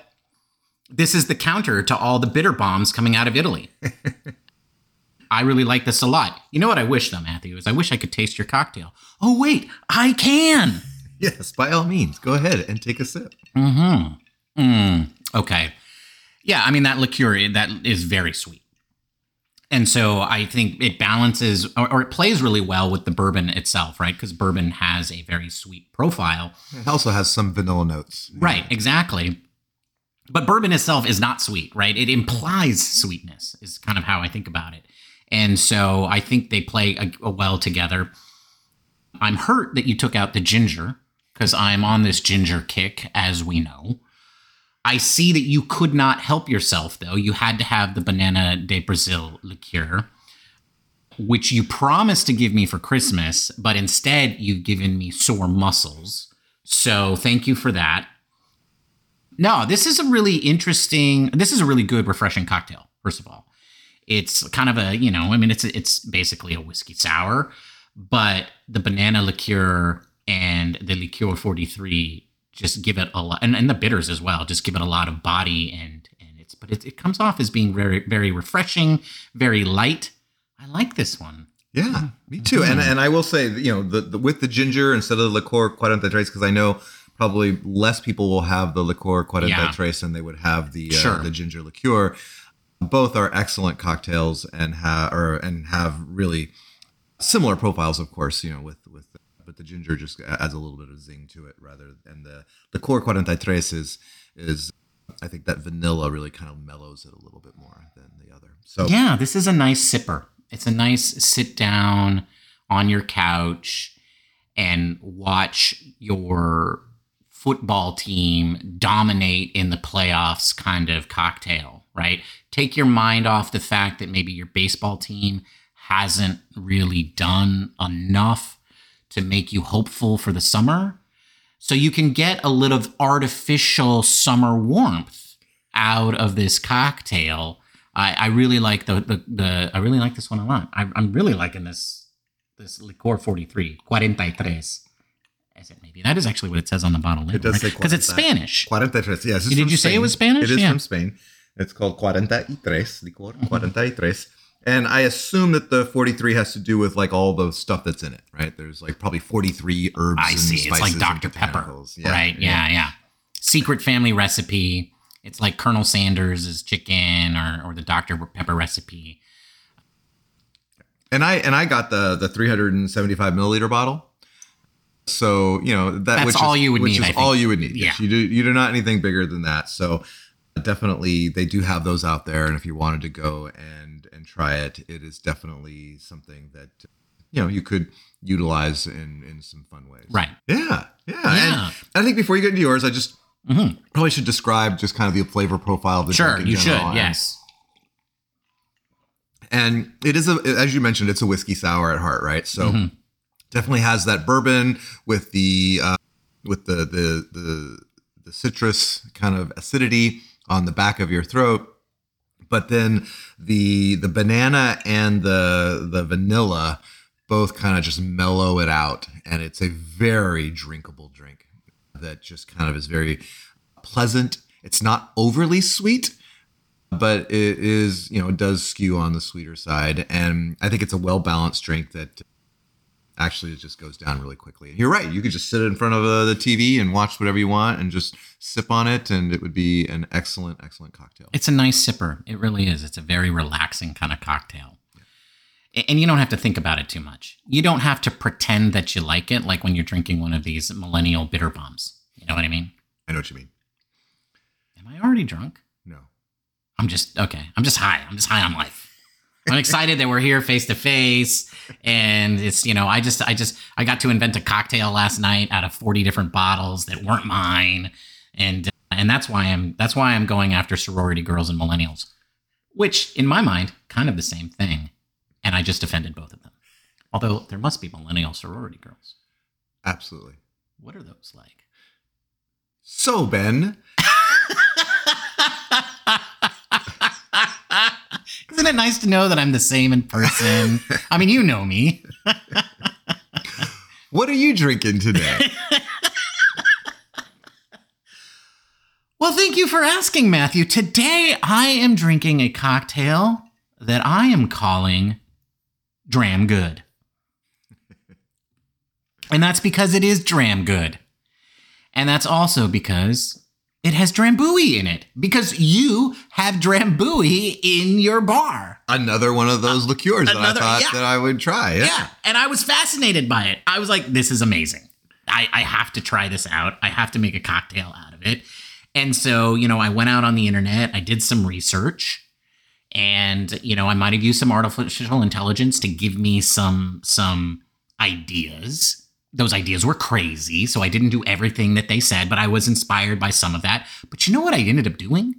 This 0.89 1.13
is 1.13 1.27
the 1.27 1.35
counter 1.35 1.83
to 1.83 1.95
all 1.95 2.19
the 2.19 2.27
bitter 2.27 2.51
bombs 2.51 2.91
coming 2.91 3.15
out 3.15 3.27
of 3.27 3.35
Italy. 3.35 3.69
I 5.31 5.41
really 5.41 5.63
like 5.63 5.85
this 5.85 6.01
a 6.01 6.07
lot. 6.07 6.41
You 6.51 6.59
know 6.59 6.67
what 6.67 6.79
I 6.79 6.83
wish 6.83 7.11
though, 7.11 7.21
Matthew, 7.21 7.55
is 7.55 7.67
I 7.67 7.71
wish 7.71 7.91
I 7.91 7.97
could 7.97 8.11
taste 8.11 8.37
your 8.37 8.47
cocktail. 8.47 8.93
Oh, 9.21 9.39
wait, 9.39 9.69
I 9.89 10.13
can. 10.13 10.81
Yes, 11.21 11.51
by 11.51 11.69
all 11.71 11.83
means, 11.83 12.17
go 12.17 12.35
ahead 12.35 12.63
and 12.69 12.81
take 12.81 13.01
a 13.01 13.03
sip. 13.03 13.35
Mm-hmm. 13.53 14.61
Mm, 14.61 15.09
okay. 15.35 15.73
Yeah, 16.43 16.63
I 16.65 16.71
mean 16.71 16.83
that 16.83 16.97
liqueur 16.97 17.49
that 17.49 17.69
is 17.85 18.03
very 18.03 18.33
sweet. 18.33 18.63
And 19.71 19.87
so 19.87 20.21
I 20.21 20.45
think 20.45 20.81
it 20.81 20.97
balances 20.97 21.71
or, 21.77 21.91
or 21.93 22.01
it 22.01 22.09
plays 22.09 22.41
really 22.41 22.61
well 22.61 22.89
with 22.89 23.05
the 23.05 23.11
bourbon 23.11 23.49
itself, 23.49 23.99
right? 23.99 24.15
Because 24.15 24.33
bourbon 24.33 24.71
has 24.71 25.11
a 25.11 25.21
very 25.23 25.49
sweet 25.49 25.93
profile. 25.93 26.53
It 26.75 26.87
also 26.87 27.11
has 27.11 27.29
some 27.29 27.53
vanilla 27.53 27.85
notes. 27.85 28.31
Right, 28.35 28.65
exactly. 28.71 29.41
But 30.31 30.47
bourbon 30.47 30.71
itself 30.71 31.07
is 31.07 31.19
not 31.19 31.41
sweet, 31.41 31.75
right? 31.75 31.95
It 31.95 32.09
implies 32.09 32.87
sweetness, 32.87 33.55
is 33.61 33.77
kind 33.77 33.97
of 33.97 34.05
how 34.05 34.21
I 34.21 34.27
think 34.27 34.47
about 34.47 34.73
it. 34.73 34.85
And 35.31 35.59
so 35.59 36.05
I 36.05 36.19
think 36.19 36.49
they 36.49 36.61
play 36.61 36.95
a, 36.95 37.11
a 37.21 37.29
well 37.29 37.59
together. 37.59 38.09
I'm 39.21 39.35
hurt 39.35 39.75
that 39.75 39.87
you 39.87 39.95
took 39.95 40.15
out 40.15 40.33
the 40.33 40.39
ginger 40.39 40.95
because 41.33 41.53
I'm 41.53 41.83
on 41.83 42.03
this 42.03 42.19
ginger 42.19 42.63
kick, 42.67 43.09
as 43.13 43.43
we 43.43 43.59
know. 43.59 43.99
I 44.85 44.97
see 44.97 45.33
that 45.33 45.41
you 45.41 45.61
could 45.61 45.93
not 45.93 46.21
help 46.21 46.49
yourself, 46.49 46.97
though. 46.99 47.15
You 47.15 47.33
had 47.33 47.57
to 47.57 47.63
have 47.63 47.95
the 47.95 48.01
Banana 48.01 48.55
de 48.55 48.79
Brazil 48.79 49.39
liqueur, 49.43 50.07
which 51.17 51.51
you 51.51 51.63
promised 51.63 52.27
to 52.27 52.33
give 52.33 52.53
me 52.53 52.65
for 52.65 52.79
Christmas, 52.79 53.51
but 53.51 53.75
instead 53.75 54.39
you've 54.39 54.63
given 54.63 54.97
me 54.97 55.11
sore 55.11 55.47
muscles. 55.47 56.33
So 56.63 57.15
thank 57.15 57.45
you 57.45 57.55
for 57.55 57.71
that. 57.73 58.07
No, 59.37 59.65
this 59.65 59.85
is 59.85 59.99
a 59.99 60.05
really 60.05 60.37
interesting. 60.37 61.27
This 61.27 61.51
is 61.51 61.61
a 61.61 61.65
really 61.65 61.83
good, 61.83 62.07
refreshing 62.07 62.45
cocktail. 62.45 62.87
First 63.03 63.19
of 63.19 63.27
all, 63.27 63.47
it's 64.07 64.47
kind 64.49 64.69
of 64.69 64.77
a 64.77 64.95
you 64.95 65.11
know, 65.11 65.33
I 65.33 65.37
mean, 65.37 65.51
it's 65.51 65.63
it's 65.63 65.99
basically 65.99 66.53
a 66.53 66.61
whiskey 66.61 66.93
sour, 66.93 67.51
but 67.95 68.47
the 68.67 68.79
banana 68.79 69.21
liqueur 69.21 70.05
and 70.27 70.77
the 70.81 70.95
liqueur 70.95 71.35
forty 71.35 71.65
three 71.65 72.28
just 72.59 72.81
give 72.81 72.97
it 72.97 73.09
a 73.13 73.21
lot, 73.23 73.39
and, 73.41 73.55
and 73.55 73.69
the 73.69 73.73
bitters 73.73 74.09
as 74.09 74.21
well, 74.21 74.45
just 74.45 74.63
give 74.63 74.75
it 74.75 74.81
a 74.81 74.85
lot 74.85 75.07
of 75.07 75.23
body 75.23 75.71
and 75.71 76.07
and 76.19 76.39
it's 76.39 76.53
but 76.55 76.71
it, 76.71 76.85
it 76.85 76.97
comes 76.97 77.19
off 77.19 77.39
as 77.39 77.49
being 77.49 77.73
very 77.73 77.99
very 78.07 78.31
refreshing, 78.31 78.99
very 79.33 79.63
light. 79.63 80.11
I 80.59 80.65
like 80.67 80.95
this 80.95 81.19
one. 81.19 81.47
Yeah, 81.73 82.09
me 82.27 82.39
too. 82.39 82.63
And 82.63 82.79
and 82.79 82.99
I 82.99 83.09
will 83.09 83.23
say, 83.23 83.47
you 83.47 83.71
know, 83.73 83.83
the, 83.83 84.01
the 84.01 84.17
with 84.17 84.41
the 84.41 84.47
ginger 84.47 84.93
instead 84.93 85.13
of 85.19 85.25
the 85.25 85.29
liqueur 85.29 85.69
43 85.77 86.23
because 86.25 86.43
I 86.43 86.49
know 86.51 86.79
probably 87.15 87.59
less 87.63 87.99
people 87.99 88.29
will 88.29 88.41
have 88.55 88.73
the 88.73 88.81
liqueur 88.83 89.23
43 89.25 89.49
Yeah. 89.87 89.91
than 90.01 90.13
they 90.13 90.21
would 90.21 90.39
have 90.39 90.73
the 90.73 90.89
uh, 90.89 90.95
Sure. 90.95 91.19
the 91.23 91.31
ginger 91.31 91.61
liqueur. 91.61 92.15
Both 92.81 93.15
are 93.15 93.29
excellent 93.35 93.77
cocktails 93.77 94.45
and 94.45 94.75
have 94.75 95.13
or 95.13 95.35
and 95.37 95.67
have 95.67 95.99
really 96.07 96.51
similar 97.19 97.55
profiles, 97.55 97.99
of 97.99 98.09
course. 98.11 98.43
You 98.43 98.53
know, 98.53 98.61
with 98.61 98.77
the 99.59 99.63
ginger 99.65 99.97
just 99.97 100.21
adds 100.21 100.53
a 100.53 100.57
little 100.57 100.77
bit 100.77 100.89
of 100.89 100.99
zing 100.99 101.27
to 101.33 101.45
it 101.45 101.55
rather 101.59 101.95
and 102.05 102.25
the 102.25 102.45
liqueur 102.73 103.01
43 103.01 103.57
is 103.57 103.99
is 104.35 104.71
I 105.21 105.27
think 105.27 105.45
that 105.45 105.57
vanilla 105.57 106.09
really 106.09 106.29
kind 106.29 106.49
of 106.49 106.57
mellows 106.57 107.05
it 107.05 107.13
a 107.13 107.23
little 107.23 107.41
bit 107.41 107.55
more 107.57 107.87
than 107.95 108.11
the 108.23 108.33
other. 108.33 108.53
So 108.63 108.87
Yeah, 108.87 109.17
this 109.19 109.35
is 109.35 109.47
a 109.47 109.51
nice 109.51 109.83
sipper. 109.83 110.27
It's 110.49 110.65
a 110.65 110.71
nice 110.71 111.23
sit 111.23 111.57
down 111.57 112.25
on 112.69 112.89
your 112.89 113.01
couch 113.01 113.97
and 114.55 114.97
watch 115.01 115.83
your 115.97 116.83
football 117.27 117.95
team 117.95 118.75
dominate 118.77 119.51
in 119.53 119.71
the 119.71 119.77
playoffs 119.77 120.55
kind 120.55 120.89
of 120.89 121.09
cocktail, 121.09 121.85
right? 121.93 122.21
Take 122.51 122.77
your 122.77 122.85
mind 122.85 123.25
off 123.25 123.51
the 123.51 123.59
fact 123.59 123.99
that 123.99 124.09
maybe 124.09 124.31
your 124.31 124.45
baseball 124.45 124.97
team 124.97 125.41
hasn't 125.87 126.39
really 126.55 127.03
done 127.03 127.73
enough 127.79 128.58
to 129.09 129.21
make 129.21 129.51
you 129.53 129.61
hopeful 129.61 130.17
for 130.17 130.31
the 130.31 130.41
summer. 130.41 130.99
So 131.57 131.75
you 131.75 131.91
can 131.91 132.13
get 132.13 132.39
a 132.43 132.49
little 132.49 132.81
artificial 132.99 134.01
summer 134.03 134.57
warmth 134.57 135.35
out 135.73 136.15
of 136.15 136.35
this 136.35 136.57
cocktail. 136.59 137.59
I, 137.95 138.13
I 138.17 138.27
really 138.27 138.59
like 138.59 138.85
the, 138.85 139.01
the 139.01 139.23
the 139.27 139.71
I 139.73 139.79
really 139.79 139.99
like 139.99 140.15
this 140.15 140.29
one 140.31 140.39
a 140.39 140.45
lot. 140.45 140.69
I, 140.73 140.87
I'm 140.95 141.11
really 141.11 141.33
liking 141.33 141.63
this 141.65 142.07
this 142.57 142.81
liqueur 142.81 143.17
43 143.17 143.79
43 143.87 144.47
is 144.57 144.81
it 145.69 145.77
maybe 145.81 146.01
that 146.03 146.17
is 146.17 146.25
actually 146.25 146.49
what 146.49 146.59
it 146.59 146.67
says 146.67 146.83
on 146.85 146.93
the 146.93 146.99
bottle 146.99 147.23
label 147.25 147.35
It 147.35 147.41
does 147.41 147.59
say 147.61 147.69
because 147.69 147.91
it's 147.93 148.07
40. 148.07 148.21
spanish 148.21 148.65
43. 148.67 149.17
Yes. 149.25 149.45
Did 149.49 149.71
you 149.71 149.77
say 149.77 149.93
it 149.95 149.99
was 149.99 150.13
Spanish? 150.13 150.43
It 150.45 150.51
is 150.51 150.57
Yeah. 150.59 150.69
from 150.69 150.79
Spain. 150.79 151.17
It's 151.57 151.73
called 151.73 151.99
43, 151.99 152.55
licor 153.03 153.49
43. 153.49 154.13
And 154.65 154.87
I 154.87 155.01
assume 155.01 155.53
that 155.53 155.69
the 155.69 155.85
43 155.85 156.33
has 156.33 156.53
to 156.53 156.59
do 156.59 156.77
with 156.77 156.95
like 156.95 157.13
all 157.13 157.33
the 157.33 157.51
stuff 157.51 157.83
that's 157.85 158.03
in 158.03 158.13
it, 158.13 158.21
right? 158.37 158.55
There's 158.57 158.81
like 158.81 158.99
probably 158.99 159.19
43 159.19 159.93
herbs 159.97 160.21
i 160.23 160.35
see 160.35 160.67
it's 160.69 160.81
like 160.81 160.97
dr 160.99 161.29
pepper 161.29 161.59
botanicals. 161.59 162.03
right 162.05 162.37
yeah, 162.37 162.67
yeah 162.69 162.89
secret 163.39 163.81
family 163.81 164.11
recipe 164.13 164.91
it's 165.23 165.39
like 165.41 165.57
colonel 165.57 165.83
sanders' 165.83 166.61
chicken 166.61 167.35
or, 167.37 167.61
or 167.65 167.73
the 167.73 167.81
dr 167.81 168.15
pepper 168.33 168.53
recipe 168.55 169.21
And 171.11 171.23
I 171.23 171.35
and 171.35 171.55
I 171.55 171.65
got 171.65 171.89
the 171.89 172.15
the 172.15 172.27
375 172.29 173.33
milliliter 173.33 173.69
bottle. 173.69 174.05
So 175.07 175.59
you 175.61 175.73
know 175.73 175.91
that 175.91 176.03
That's 176.05 176.25
which 176.27 176.35
all 176.35 176.53
is, 176.53 176.61
you 176.61 176.71
would 176.71 176.81
which 176.83 176.91
need, 176.93 176.99
Is 176.99 177.03
I 177.03 177.05
think. 177.13 177.17
all 177.17 177.35
you 177.35 177.47
would 177.47 177.59
need. 177.59 177.75
Yes, 177.75 177.99
Yeah. 177.99 178.03
you 178.03 178.09
do. 178.09 178.17
You 178.17 178.43
do 178.43 178.53
not 178.53 178.69
anything 178.69 179.01
bigger 179.01 179.25
than 179.25 179.41
that. 179.41 179.69
So 179.69 180.03
definitely, 180.63 181.29
they 181.29 181.45
do 181.45 181.61
have 181.61 181.83
those 181.83 182.03
out 182.03 182.25
there. 182.25 182.45
And 182.45 182.55
if 182.55 182.65
you 182.65 182.75
wanted 182.75 183.01
to 183.01 183.09
go 183.09 183.47
and 183.47 184.07
and 184.11 184.25
try 184.25 184.55
it, 184.55 184.79
it 184.87 185.03
is 185.03 185.19
definitely 185.19 185.97
something 185.99 186.49
that 186.53 186.69
you 187.31 187.41
know 187.41 187.47
you 187.47 187.61
could 187.61 187.87
utilize 188.21 188.85
in 188.87 189.23
in 189.29 189.41
some 189.41 189.63
fun 189.69 189.87
ways. 189.89 190.05
right 190.09 190.29
Yeah. 190.47 190.85
Yeah. 191.05 191.21
Yeah. 191.23 191.65
And 191.65 191.73
I 191.95 192.03
think 192.03 192.15
before 192.17 192.35
you 192.35 192.41
get 192.41 192.49
into 192.49 192.61
yours, 192.61 192.83
I 192.83 192.89
just 192.89 193.15
Mhm. 193.49 193.77
probably 193.93 194.09
should 194.09 194.25
describe 194.25 194.77
just 194.77 194.95
kind 194.95 195.07
of 195.07 195.13
the 195.13 195.23
flavor 195.31 195.57
profile 195.57 196.01
of 196.01 196.07
the 196.07 196.13
sure 196.13 196.39
you 196.41 196.57
should 196.57 196.71
yes 196.93 197.37
and 199.51 199.91
it 200.03 200.15
is 200.15 200.27
a 200.27 200.37
as 200.45 200.73
you 200.73 200.81
mentioned 200.81 201.09
it's 201.09 201.21
a 201.21 201.25
whiskey 201.25 201.55
sour 201.55 201.91
at 201.93 201.99
heart 201.99 202.21
right 202.21 202.45
so 202.47 202.71
Mhm. 202.71 202.91
definitely 203.49 203.79
has 203.81 204.05
that 204.05 204.25
bourbon 204.25 204.77
with 205.05 205.31
the 205.31 205.79
uh, 205.81 205.95
with 206.43 206.65
the, 206.65 206.75
the 206.85 207.27
the 207.31 207.79
the 208.25 208.33
citrus 208.33 209.07
kind 209.13 209.35
of 209.35 209.51
acidity 209.57 210.21
on 210.49 210.65
the 210.65 210.71
back 210.71 210.99
of 210.99 211.11
your 211.11 211.23
throat 211.23 211.67
but 212.49 212.69
then 212.69 213.05
the 213.37 213.95
the 213.95 214.09
banana 214.09 214.79
and 214.85 215.23
the 215.23 215.87
the 215.91 216.03
vanilla 216.03 216.79
both 217.27 217.55
kind 217.55 217.77
of 217.77 217.83
just 217.83 218.01
mellow 218.01 218.59
it 218.59 218.69
out 218.69 219.07
and 219.25 219.41
it's 219.41 219.61
a 219.61 219.69
very 219.69 220.49
drinkable 220.49 221.09
drink 221.13 221.45
that 221.93 222.21
just 222.21 222.47
kind 222.47 222.69
of 222.69 222.75
is 222.75 222.87
very 222.87 223.19
pleasant. 223.83 224.37
It's 224.63 224.81
not 224.81 225.11
overly 225.15 225.61
sweet 225.61 226.15
but 226.91 227.31
it 227.31 227.59
is 227.59 228.09
you 228.09 228.21
know 228.21 228.29
it 228.29 228.37
does 228.37 228.67
skew 228.67 228.97
on 228.97 229.13
the 229.13 229.21
sweeter 229.21 229.55
side 229.55 230.05
and 230.09 230.57
i 230.59 230.67
think 230.67 230.81
it's 230.81 230.93
a 230.93 230.97
well 230.97 231.19
balanced 231.19 231.63
drink 231.63 231.91
that 231.91 232.21
actually 233.19 233.51
it 233.51 233.59
just 233.59 233.79
goes 233.79 233.97
down 233.97 234.21
really 234.21 234.35
quickly 234.35 234.69
And 234.69 234.79
you're 234.79 234.89
right 234.89 235.11
you 235.11 235.21
could 235.21 235.31
just 235.31 235.49
sit 235.49 235.61
in 235.61 235.75
front 235.75 235.93
of 235.93 236.03
uh, 236.03 236.25
the 236.25 236.33
tv 236.35 236.79
and 236.79 236.93
watch 236.93 237.19
whatever 237.19 237.37
you 237.37 237.47
want 237.47 237.79
and 237.79 237.91
just 237.91 238.15
sip 238.39 238.71
on 238.71 238.87
it 238.87 239.09
and 239.11 239.33
it 239.33 239.41
would 239.41 239.53
be 239.53 239.85
an 239.87 240.07
excellent 240.11 240.59
excellent 240.63 240.93
cocktail 240.93 241.27
It's 241.33 241.47
a 241.47 241.51
nice 241.51 241.77
sipper. 241.85 242.23
It 242.25 242.39
really 242.39 242.67
is. 242.67 242.83
It's 242.83 242.97
a 242.97 243.01
very 243.01 243.29
relaxing 243.29 243.93
kind 243.93 244.11
of 244.13 244.19
cocktail. 244.21 244.77
A- 245.75 245.85
And 245.89 245.99
you 245.99 246.07
don't 246.07 246.17
have 246.17 246.29
to 246.29 246.37
think 246.37 246.57
about 246.57 246.79
it 246.79 246.87
too 246.89 246.99
much. 247.01 247.37
You 247.47 247.61
don't 247.61 247.81
have 247.81 247.99
to 248.01 248.11
pretend 248.11 248.73
that 248.73 248.95
you 248.95 249.01
like 249.01 249.29
it 249.31 249.43
like 249.43 249.63
when 249.63 249.75
you're 249.75 249.83
drinking 249.83 250.19
one 250.21 250.33
of 250.33 250.43
these 250.43 250.73
millennial 250.73 251.25
bitter 251.25 251.49
bombs. 251.49 251.99
You 252.15 252.25
know 252.25 252.35
what 252.35 252.45
I 252.45 252.47
mean? 252.47 252.71
i 253.07 253.11
know 253.11 253.19
what 253.19 253.29
you 253.29 253.35
mean 253.35 253.49
Am 254.79 254.87
I 254.87 254.99
already 255.05 255.23
drunk? 255.23 255.59
no 255.85 255.97
I'm 256.77 256.87
just 256.87 257.19
okay. 257.19 257.43
I'm 257.57 257.63
just 257.63 257.77
high. 257.77 258.01
I'm 258.09 258.15
just 258.15 258.29
high 258.29 258.41
on 258.43 258.53
life. 258.53 258.88
I'm 259.49 259.57
excited 259.57 259.99
that 259.99 260.07
we're 260.07 260.19
here 260.19 260.41
face 260.41 260.65
to 260.67 260.75
face 260.75 261.53
and 261.83 262.39
it's 262.39 262.65
you 262.65 262.73
know 262.73 262.87
I 262.87 263.01
just 263.01 263.21
I 263.27 263.33
just 263.33 263.57
I 263.77 263.83
got 263.83 263.99
to 264.01 264.09
invent 264.09 264.35
a 264.35 264.41
cocktail 264.41 264.91
last 264.91 265.19
night 265.19 265.49
out 265.51 265.63
of 265.63 265.73
40 265.73 266.03
different 266.03 266.31
bottles 266.31 266.85
that 266.85 267.03
weren't 267.03 267.25
mine 267.25 267.91
and 268.35 268.69
and 268.91 269.09
that's 269.09 269.27
why 269.29 269.45
I'm 269.45 269.75
that's 269.77 269.95
why 269.95 270.13
I'm 270.13 270.25
going 270.25 270.53
after 270.53 270.75
sorority 270.77 271.21
girls 271.21 271.49
and 271.49 271.59
millennials 271.59 272.05
which 272.73 273.15
in 273.15 273.25
my 273.27 273.41
mind 273.41 273.71
kind 273.87 274.09
of 274.09 274.15
the 274.15 274.21
same 274.21 274.49
thing 274.49 274.89
and 275.43 275.55
I 275.55 275.61
just 275.63 275.83
offended 275.83 276.15
both 276.15 276.33
of 276.33 276.43
them. 276.43 276.51
Although 277.13 277.39
there 277.49 277.57
must 277.57 277.81
be 277.81 277.89
millennial 277.89 278.33
sorority 278.33 278.77
girls. 278.77 279.15
absolutely 279.85 280.35
What 280.79 280.95
are 280.95 281.03
those 281.03 281.33
like? 281.35 281.65
so 282.83 283.25
ben 283.25 283.77
Nice 288.75 288.99
to 288.99 289.09
know 289.09 289.27
that 289.27 289.39
I'm 289.39 289.51
the 289.51 289.59
same 289.59 289.91
in 289.91 290.03
person? 290.03 290.79
I 291.11 291.17
mean, 291.17 291.29
you 291.29 291.43
know 291.43 291.65
me. 291.65 292.03
what 294.11 294.29
are 294.29 294.33
you 294.33 294.55
drinking 294.55 294.99
today 294.99 295.51
Well, 299.19 299.33
thank 299.33 299.57
you 299.57 299.67
for 299.67 299.83
asking, 299.83 300.29
Matthew. 300.29 300.63
Today 300.63 301.35
I 301.43 301.65
am 301.67 301.93
drinking 301.93 302.39
a 302.39 302.47
cocktail 302.47 303.41
that 303.77 304.05
I 304.05 304.27
am 304.27 304.47
calling 304.47 305.17
Dram 306.07 306.47
Good. 306.47 306.83
And 309.29 309.43
that's 309.43 309.59
because 309.59 309.93
it 309.93 310.05
is 310.05 310.23
Dram 310.23 310.63
Good. 310.63 310.99
And 311.93 312.07
that's 312.07 312.25
also 312.25 312.69
because 312.69 313.45
it 313.83 313.93
has 313.93 314.11
Drambuie 314.11 314.79
in 314.79 314.87
it. 314.87 315.05
Because 315.19 315.59
you 315.59 316.15
have 316.31 316.55
Drambuie 316.55 317.59
in 317.63 317.99
your 317.99 318.21
bar. 318.21 318.81
another 318.87 319.33
one 319.33 319.49
of 319.49 319.61
those 319.61 319.85
uh, 319.85 319.89
liqueurs 319.89 320.27
that 320.27 320.35
i 320.35 320.53
thought 320.53 320.81
yeah. 320.81 320.89
that 320.93 321.03
i 321.03 321.17
would 321.17 321.39
try 321.39 321.75
yeah. 321.75 321.85
Yeah. 321.85 322.07
And 322.23 322.37
I 322.37 322.47
was 322.47 322.63
fascinated 322.63 323.27
by 323.27 323.45
it. 323.45 323.59
I 323.65 323.79
was 323.79 323.89
like, 323.89 324.05
this 324.05 324.31
is 324.31 324.41
amazing. 324.41 324.87
I, 325.27 325.47
I 325.51 325.61
have 325.61 325.91
to 325.93 326.01
try 326.01 326.27
this 326.27 326.47
out. 326.47 326.73
I 326.81 326.89
have 326.89 327.11
to 327.11 327.19
make 327.19 327.35
a 327.35 327.39
cocktail 327.39 327.93
out 327.95 328.13
of 328.13 328.25
it. 328.25 328.41
And 328.95 329.15
so, 329.15 329.55
you 329.55 329.67
know, 329.67 329.79
I 329.79 329.89
went 329.89 330.09
out 330.09 330.23
on 330.23 330.35
the 330.35 330.47
internet, 330.47 330.91
I 330.93 330.99
did 330.99 331.21
some 331.21 331.45
research, 331.45 332.25
and 332.91 333.59
you 333.63 333.75
know, 333.75 333.87
I 333.87 333.93
might 333.93 334.13
have 334.13 334.23
used 334.23 334.39
some 334.39 334.51
artificial 334.51 335.21
intelligence 335.21 335.79
to 335.81 335.87
give 335.87 336.17
me 336.17 336.41
some 336.41 337.01
some 337.03 337.61
ideas. 337.99 339.07
Those 339.31 339.53
ideas 339.53 339.85
were 339.85 339.93
crazy, 339.93 340.65
so 340.65 340.81
I 340.81 340.89
didn't 340.89 341.09
do 341.09 341.23
everything 341.25 341.75
that 341.75 341.87
they 341.87 341.99
said, 341.99 342.29
but 342.29 342.39
I 342.39 342.47
was 342.47 342.67
inspired 342.67 343.19
by 343.19 343.29
some 343.29 343.53
of 343.53 343.61
that. 343.61 343.87
But 344.09 344.25
you 344.27 344.33
know 344.33 344.41
what 344.41 344.55
I 344.55 344.59
ended 344.59 344.87
up 344.87 344.97
doing? 344.97 345.35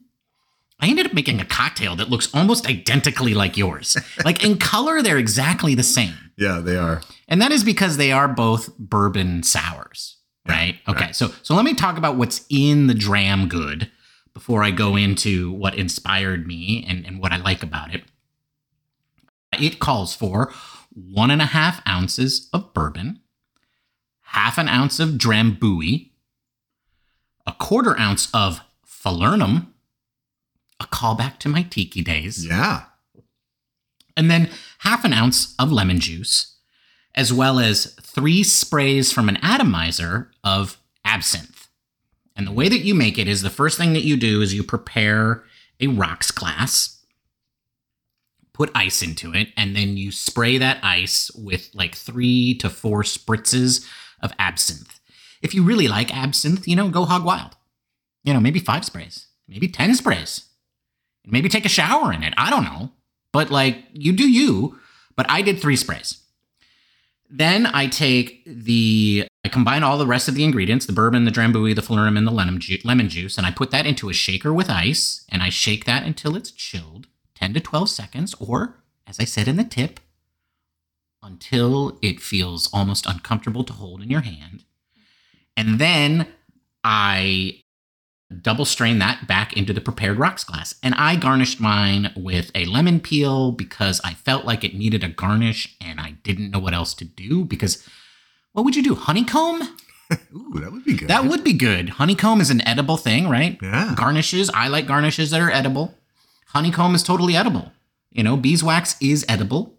I 0.79 0.89
ended 0.89 1.07
up 1.07 1.13
making 1.13 1.41
a 1.41 1.45
cocktail 1.45 1.97
that 1.97 2.09
looks 2.09 2.33
almost 2.35 2.67
identically 2.67 3.35
like 3.35 3.57
yours. 3.57 3.97
like 4.25 4.45
in 4.45 4.59
color, 4.59 5.03
they're 5.03 5.19
exactly 5.19 5.75
the 5.75 5.83
same. 5.83 6.15
yeah 6.37 6.61
they 6.61 6.77
are 6.77 7.03
And 7.29 7.43
that 7.43 7.53
is 7.53 7.65
because 7.65 7.97
they 7.97 8.13
are 8.13 8.29
both 8.29 8.77
bourbon 8.79 9.43
sours, 9.43 10.17
right? 10.49 10.77
okay. 10.89 11.07
right. 11.07 11.17
So 11.17 11.33
so 11.43 11.55
let 11.55 11.65
me 11.65 11.75
talk 11.75 11.99
about 11.99 12.17
what's 12.17 12.47
in 12.49 12.87
the 12.87 12.95
dram 12.95 13.49
good 13.49 13.91
before 14.33 14.63
I 14.63 14.71
go 14.71 14.97
into 14.97 15.51
what 15.53 15.75
inspired 15.75 16.47
me 16.47 16.87
and, 16.89 17.05
and 17.05 17.21
what 17.21 17.33
I 17.33 17.37
like 17.37 17.63
about 17.63 17.93
it. 17.95 18.05
It 19.59 19.81
calls 19.81 20.15
for 20.15 20.53
one 20.95 21.31
and 21.31 21.43
a 21.43 21.47
half 21.47 21.87
ounces 21.87 22.49
of 22.53 22.73
bourbon, 22.73 23.21
half 24.31 24.59
an 24.59 24.69
ounce 24.69 24.99
of 24.99 25.11
drambuie, 25.11 26.11
a 27.47 27.53
quarter 27.53 27.99
ounce 27.99 28.29
of 28.35 28.61
falernum, 28.87 29.69
a 30.81 30.85
callback 30.85 31.39
to 31.39 31.49
my 31.49 31.63
tiki 31.63 32.03
days 32.03 32.47
yeah 32.47 32.85
and 34.21 34.31
then 34.31 34.51
half 34.81 35.05
an 35.05 35.15
ounce 35.15 35.55
of 35.59 35.73
lemon 35.73 35.99
juice, 35.99 36.57
as 37.15 37.33
well 37.33 37.59
as 37.59 37.95
three 38.03 38.43
sprays 38.43 39.11
from 39.11 39.31
an 39.31 39.39
atomizer 39.43 40.31
of 40.45 40.79
absinthe. 41.07 41.69
And 42.37 42.47
the 42.47 42.53
way 42.53 42.69
that 42.69 42.85
you 42.85 42.95
make 42.95 43.19
it 43.19 43.27
is 43.27 43.41
the 43.41 43.49
first 43.49 43.79
thing 43.79 43.95
that 43.95 44.05
you 44.05 44.19
do 44.19 44.43
is 44.43 44.53
you 44.53 44.63
prepare 44.63 45.45
a 45.81 45.87
rocks 45.87 46.31
glass, 46.31 47.03
put 48.53 48.71
ice 48.75 49.03
into 49.03 49.33
it, 49.33 49.49
and 49.57 49.75
then 49.75 49.97
you 49.97 50.13
spray 50.13 50.59
that 50.59 50.85
ice 50.85 51.31
with 51.31 51.71
like 51.75 51.95
three 51.95 52.55
to 52.59 52.69
four 52.69 53.03
spritzes 53.03 53.89
of 54.23 54.33
absinthe. 54.39 55.01
If 55.43 55.55
you 55.55 55.63
really 55.63 55.89
like 55.89 56.15
absinthe, 56.15 56.69
you 56.69 56.77
know, 56.77 56.89
go 56.89 57.05
hog 57.05 57.25
wild. 57.25 57.57
You 58.25 58.35
know, 58.35 58.41
maybe 58.41 58.59
five 58.59 58.85
sprays, 58.85 59.29
maybe 59.49 59.69
10 59.69 59.95
sprays. 59.95 60.45
Maybe 61.27 61.49
take 61.49 61.65
a 61.65 61.71
shower 61.71 62.13
in 62.13 62.23
it. 62.23 62.35
I 62.37 62.51
don't 62.51 62.65
know. 62.65 62.91
But 63.33 63.51
like 63.51 63.85
you 63.93 64.13
do 64.13 64.29
you, 64.29 64.79
but 65.17 65.27
I 65.29 65.43
did 65.43 65.61
three 65.61 65.77
sprays. 65.77 66.23
Then 67.31 67.67
I 67.67 67.87
take 67.87 68.43
the, 68.45 69.27
I 69.45 69.49
combine 69.49 69.85
all 69.85 69.99
the 69.99 70.07
rest 70.07 70.29
of 70.29 70.35
the 70.35 70.43
ingredients 70.43 70.87
the 70.87 70.93
bourbon, 70.93 71.25
the 71.25 71.31
drambuie, 71.31 71.77
the 71.77 71.83
falernum, 71.83 72.19
and 72.19 72.27
the 72.27 72.33
lemon, 72.33 72.59
ju- 72.59 72.79
lemon 72.85 73.09
juice, 73.09 73.39
and 73.39 73.47
I 73.47 73.53
put 73.53 73.71
that 73.71 73.87
into 73.87 74.11
a 74.11 74.15
shaker 74.15 74.53
with 74.53 74.69
ice, 74.69 75.25
and 75.29 75.43
I 75.43 75.49
shake 75.49 75.85
that 75.85 76.05
until 76.05 76.35
it's 76.35 76.51
chilled 76.51 77.07
10 77.37 77.55
to 77.55 77.61
12 77.61 77.89
seconds, 77.89 78.35
or 78.41 78.83
as 79.07 79.21
I 79.21 79.25
said 79.25 79.47
in 79.47 79.57
the 79.57 79.65
tip, 79.65 80.01
until 81.31 81.99
it 82.03 82.21
feels 82.21 82.69
almost 82.73 83.07
uncomfortable 83.07 83.65
to 83.65 83.73
hold 83.73 84.03
in 84.03 84.11
your 84.11 84.23
hand. 84.23 84.65
And 85.57 85.79
then 85.79 86.27
I 86.83 87.63
double 88.43 88.65
strain 88.65 88.99
that 88.99 89.27
back 89.27 89.57
into 89.57 89.73
the 89.73 89.81
prepared 89.81 90.19
rocks 90.19 90.45
glass. 90.45 90.75
And 90.83 90.95
I 90.95 91.17
garnished 91.17 91.61
mine 91.61 92.13
with 92.17 92.51
a 92.55 92.65
lemon 92.65 93.01
peel 93.01 93.53
because 93.53 94.01
I 94.05 94.15
felt 94.15 94.45
like 94.45 94.63
it 94.63 94.75
needed 94.75 95.03
a 95.03 95.09
garnish 95.09 95.77
and 95.81 96.01
I 96.01 96.13
didn't 96.23 96.51
know 96.51 96.61
what 96.61 96.75
else 96.75 96.95
to 96.95 97.05
do 97.05 97.45
because 97.45 97.87
what 98.53 98.65
would 98.65 98.77
you 98.77 98.83
do? 98.83 98.95
Honeycomb? 98.95 99.63
Ooh, 100.35 100.61
that 100.61 100.73
would 100.73 100.85
be 100.85 100.95
good. 100.95 101.09
That 101.09 101.25
would 101.25 101.45
be 101.45 101.53
good. 101.53 101.91
Honeycomb 101.91 102.41
is 102.41 102.51
an 102.51 102.67
edible 102.67 102.97
thing, 102.97 103.29
right? 103.29 103.59
Yeah. 103.63 103.95
Garnishes, 103.97 104.51
I 104.51 104.69
like 104.69 104.87
garnishes 104.87 105.31
that 105.31 105.41
are 105.41 105.51
edible. 105.51 105.95
Honeycomb 106.49 106.95
is 106.95 107.03
totally 107.03 107.37
edible. 107.37 107.73
You 108.11 108.25
know, 108.25 108.37
beeswax 108.37 108.97
is 109.01 109.25
edible. 109.29 109.77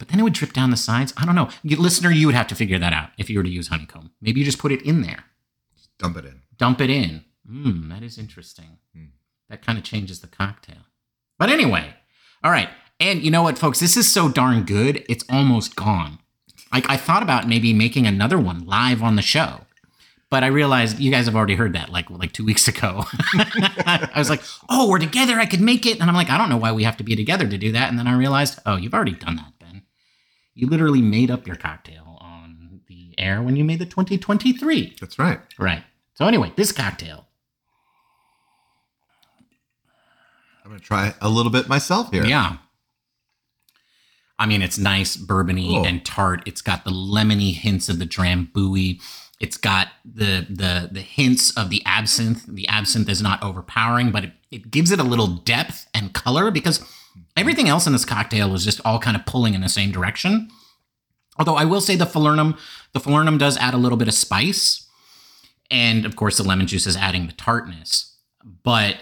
But 0.00 0.08
then 0.08 0.18
it 0.18 0.22
would 0.24 0.32
drip 0.32 0.52
down 0.54 0.70
the 0.70 0.76
sides. 0.76 1.12
I 1.18 1.24
don't 1.26 1.34
know. 1.36 1.50
You, 1.62 1.76
listener, 1.76 2.10
you 2.10 2.26
would 2.26 2.34
have 2.34 2.48
to 2.48 2.54
figure 2.56 2.78
that 2.78 2.92
out 2.94 3.10
if 3.18 3.28
you 3.30 3.38
were 3.38 3.44
to 3.44 3.50
use 3.50 3.68
honeycomb. 3.68 4.10
Maybe 4.20 4.40
you 4.40 4.46
just 4.46 4.58
put 4.58 4.72
it 4.72 4.82
in 4.82 5.02
there, 5.02 5.24
Dump 5.98 6.16
it 6.16 6.24
in. 6.24 6.40
dump 6.56 6.80
it 6.80 6.90
in. 6.90 7.24
Mmm, 7.48 7.90
that 7.90 8.02
is 8.02 8.16
interesting. 8.18 8.78
Hmm. 8.96 9.04
That 9.50 9.64
kind 9.64 9.76
of 9.78 9.84
changes 9.84 10.20
the 10.20 10.26
cocktail. 10.26 10.86
But 11.38 11.50
anyway, 11.50 11.94
all 12.42 12.50
right. 12.50 12.70
And 12.98 13.22
you 13.22 13.30
know 13.30 13.42
what, 13.42 13.58
folks? 13.58 13.78
This 13.80 13.96
is 13.96 14.10
so 14.10 14.28
darn 14.28 14.64
good, 14.64 15.04
it's 15.08 15.24
almost 15.30 15.76
gone. 15.76 16.18
Like 16.72 16.88
I 16.88 16.96
thought 16.96 17.22
about 17.22 17.46
maybe 17.48 17.72
making 17.74 18.06
another 18.06 18.38
one 18.38 18.64
live 18.64 19.02
on 19.02 19.16
the 19.16 19.22
show, 19.22 19.66
but 20.30 20.44
I 20.44 20.46
realized 20.46 20.98
you 20.98 21.10
guys 21.10 21.26
have 21.26 21.34
already 21.36 21.56
heard 21.56 21.72
that 21.74 21.90
like 21.90 22.08
like 22.10 22.32
two 22.32 22.44
weeks 22.44 22.68
ago. 22.68 23.04
I 23.34 24.10
was 24.16 24.30
like, 24.30 24.42
oh, 24.68 24.88
we're 24.88 24.98
together. 24.98 25.34
I 25.38 25.46
could 25.46 25.60
make 25.60 25.84
it, 25.84 26.00
and 26.00 26.08
I'm 26.08 26.14
like, 26.16 26.30
I 26.30 26.38
don't 26.38 26.48
know 26.48 26.56
why 26.56 26.72
we 26.72 26.84
have 26.84 26.96
to 26.98 27.04
be 27.04 27.16
together 27.16 27.46
to 27.48 27.58
do 27.58 27.72
that. 27.72 27.90
And 27.90 27.98
then 27.98 28.06
I 28.06 28.14
realized, 28.16 28.60
oh, 28.64 28.76
you've 28.76 28.94
already 28.94 29.12
done 29.12 29.36
that. 29.36 29.52
You 30.60 30.66
literally 30.66 31.00
made 31.00 31.30
up 31.30 31.46
your 31.46 31.56
cocktail 31.56 32.18
on 32.20 32.80
the 32.86 33.14
air 33.16 33.40
when 33.40 33.56
you 33.56 33.64
made 33.64 33.78
the 33.78 33.86
2023. 33.86 34.96
That's 35.00 35.18
right. 35.18 35.40
Right. 35.58 35.82
So 36.14 36.26
anyway, 36.26 36.52
this 36.54 36.70
cocktail. 36.70 37.26
I'm 40.64 40.70
going 40.70 40.78
to 40.80 40.84
try 40.86 41.14
a 41.22 41.30
little 41.30 41.50
bit 41.50 41.66
myself 41.68 42.10
here. 42.12 42.24
Yeah. 42.26 42.58
I 44.38 44.44
mean, 44.46 44.60
it's 44.60 44.76
nice, 44.78 45.16
bourbony 45.16 45.78
Oh. 45.78 45.84
and 45.84 46.04
tart. 46.04 46.42
It's 46.46 46.60
got 46.62 46.84
the 46.84 46.90
lemony 46.90 47.54
hints 47.54 47.88
of 47.88 47.98
the 47.98 48.06
drambuie. 48.06 49.00
It's 49.40 49.56
got 49.56 49.88
the 50.04 50.46
the 50.50 50.90
the 50.92 51.00
hints 51.00 51.50
of 51.56 51.70
the 51.70 51.82
absinthe. 51.86 52.44
The 52.46 52.68
absinthe 52.68 53.08
is 53.08 53.22
not 53.22 53.42
overpowering, 53.42 54.10
but 54.10 54.24
it, 54.24 54.32
it 54.50 54.70
gives 54.70 54.90
it 54.90 54.98
a 55.00 55.02
little 55.04 55.26
depth 55.26 55.88
and 55.94 56.12
color 56.12 56.50
because 56.50 56.80
everything 57.36 57.68
else 57.68 57.86
in 57.86 57.92
this 57.92 58.04
cocktail 58.04 58.54
is 58.54 58.64
just 58.64 58.80
all 58.84 58.98
kind 58.98 59.16
of 59.16 59.26
pulling 59.26 59.54
in 59.54 59.60
the 59.60 59.68
same 59.68 59.90
direction. 59.90 60.48
Although 61.38 61.56
I 61.56 61.64
will 61.64 61.80
say 61.80 61.96
the 61.96 62.04
falernum, 62.04 62.58
the 62.92 63.00
falernum 63.00 63.38
does 63.38 63.56
add 63.56 63.74
a 63.74 63.78
little 63.78 63.98
bit 63.98 64.08
of 64.08 64.14
spice, 64.14 64.86
and 65.70 66.04
of 66.04 66.16
course 66.16 66.36
the 66.36 66.42
lemon 66.42 66.66
juice 66.66 66.86
is 66.86 66.96
adding 66.96 67.26
the 67.26 67.32
tartness. 67.32 68.16
But 68.62 68.96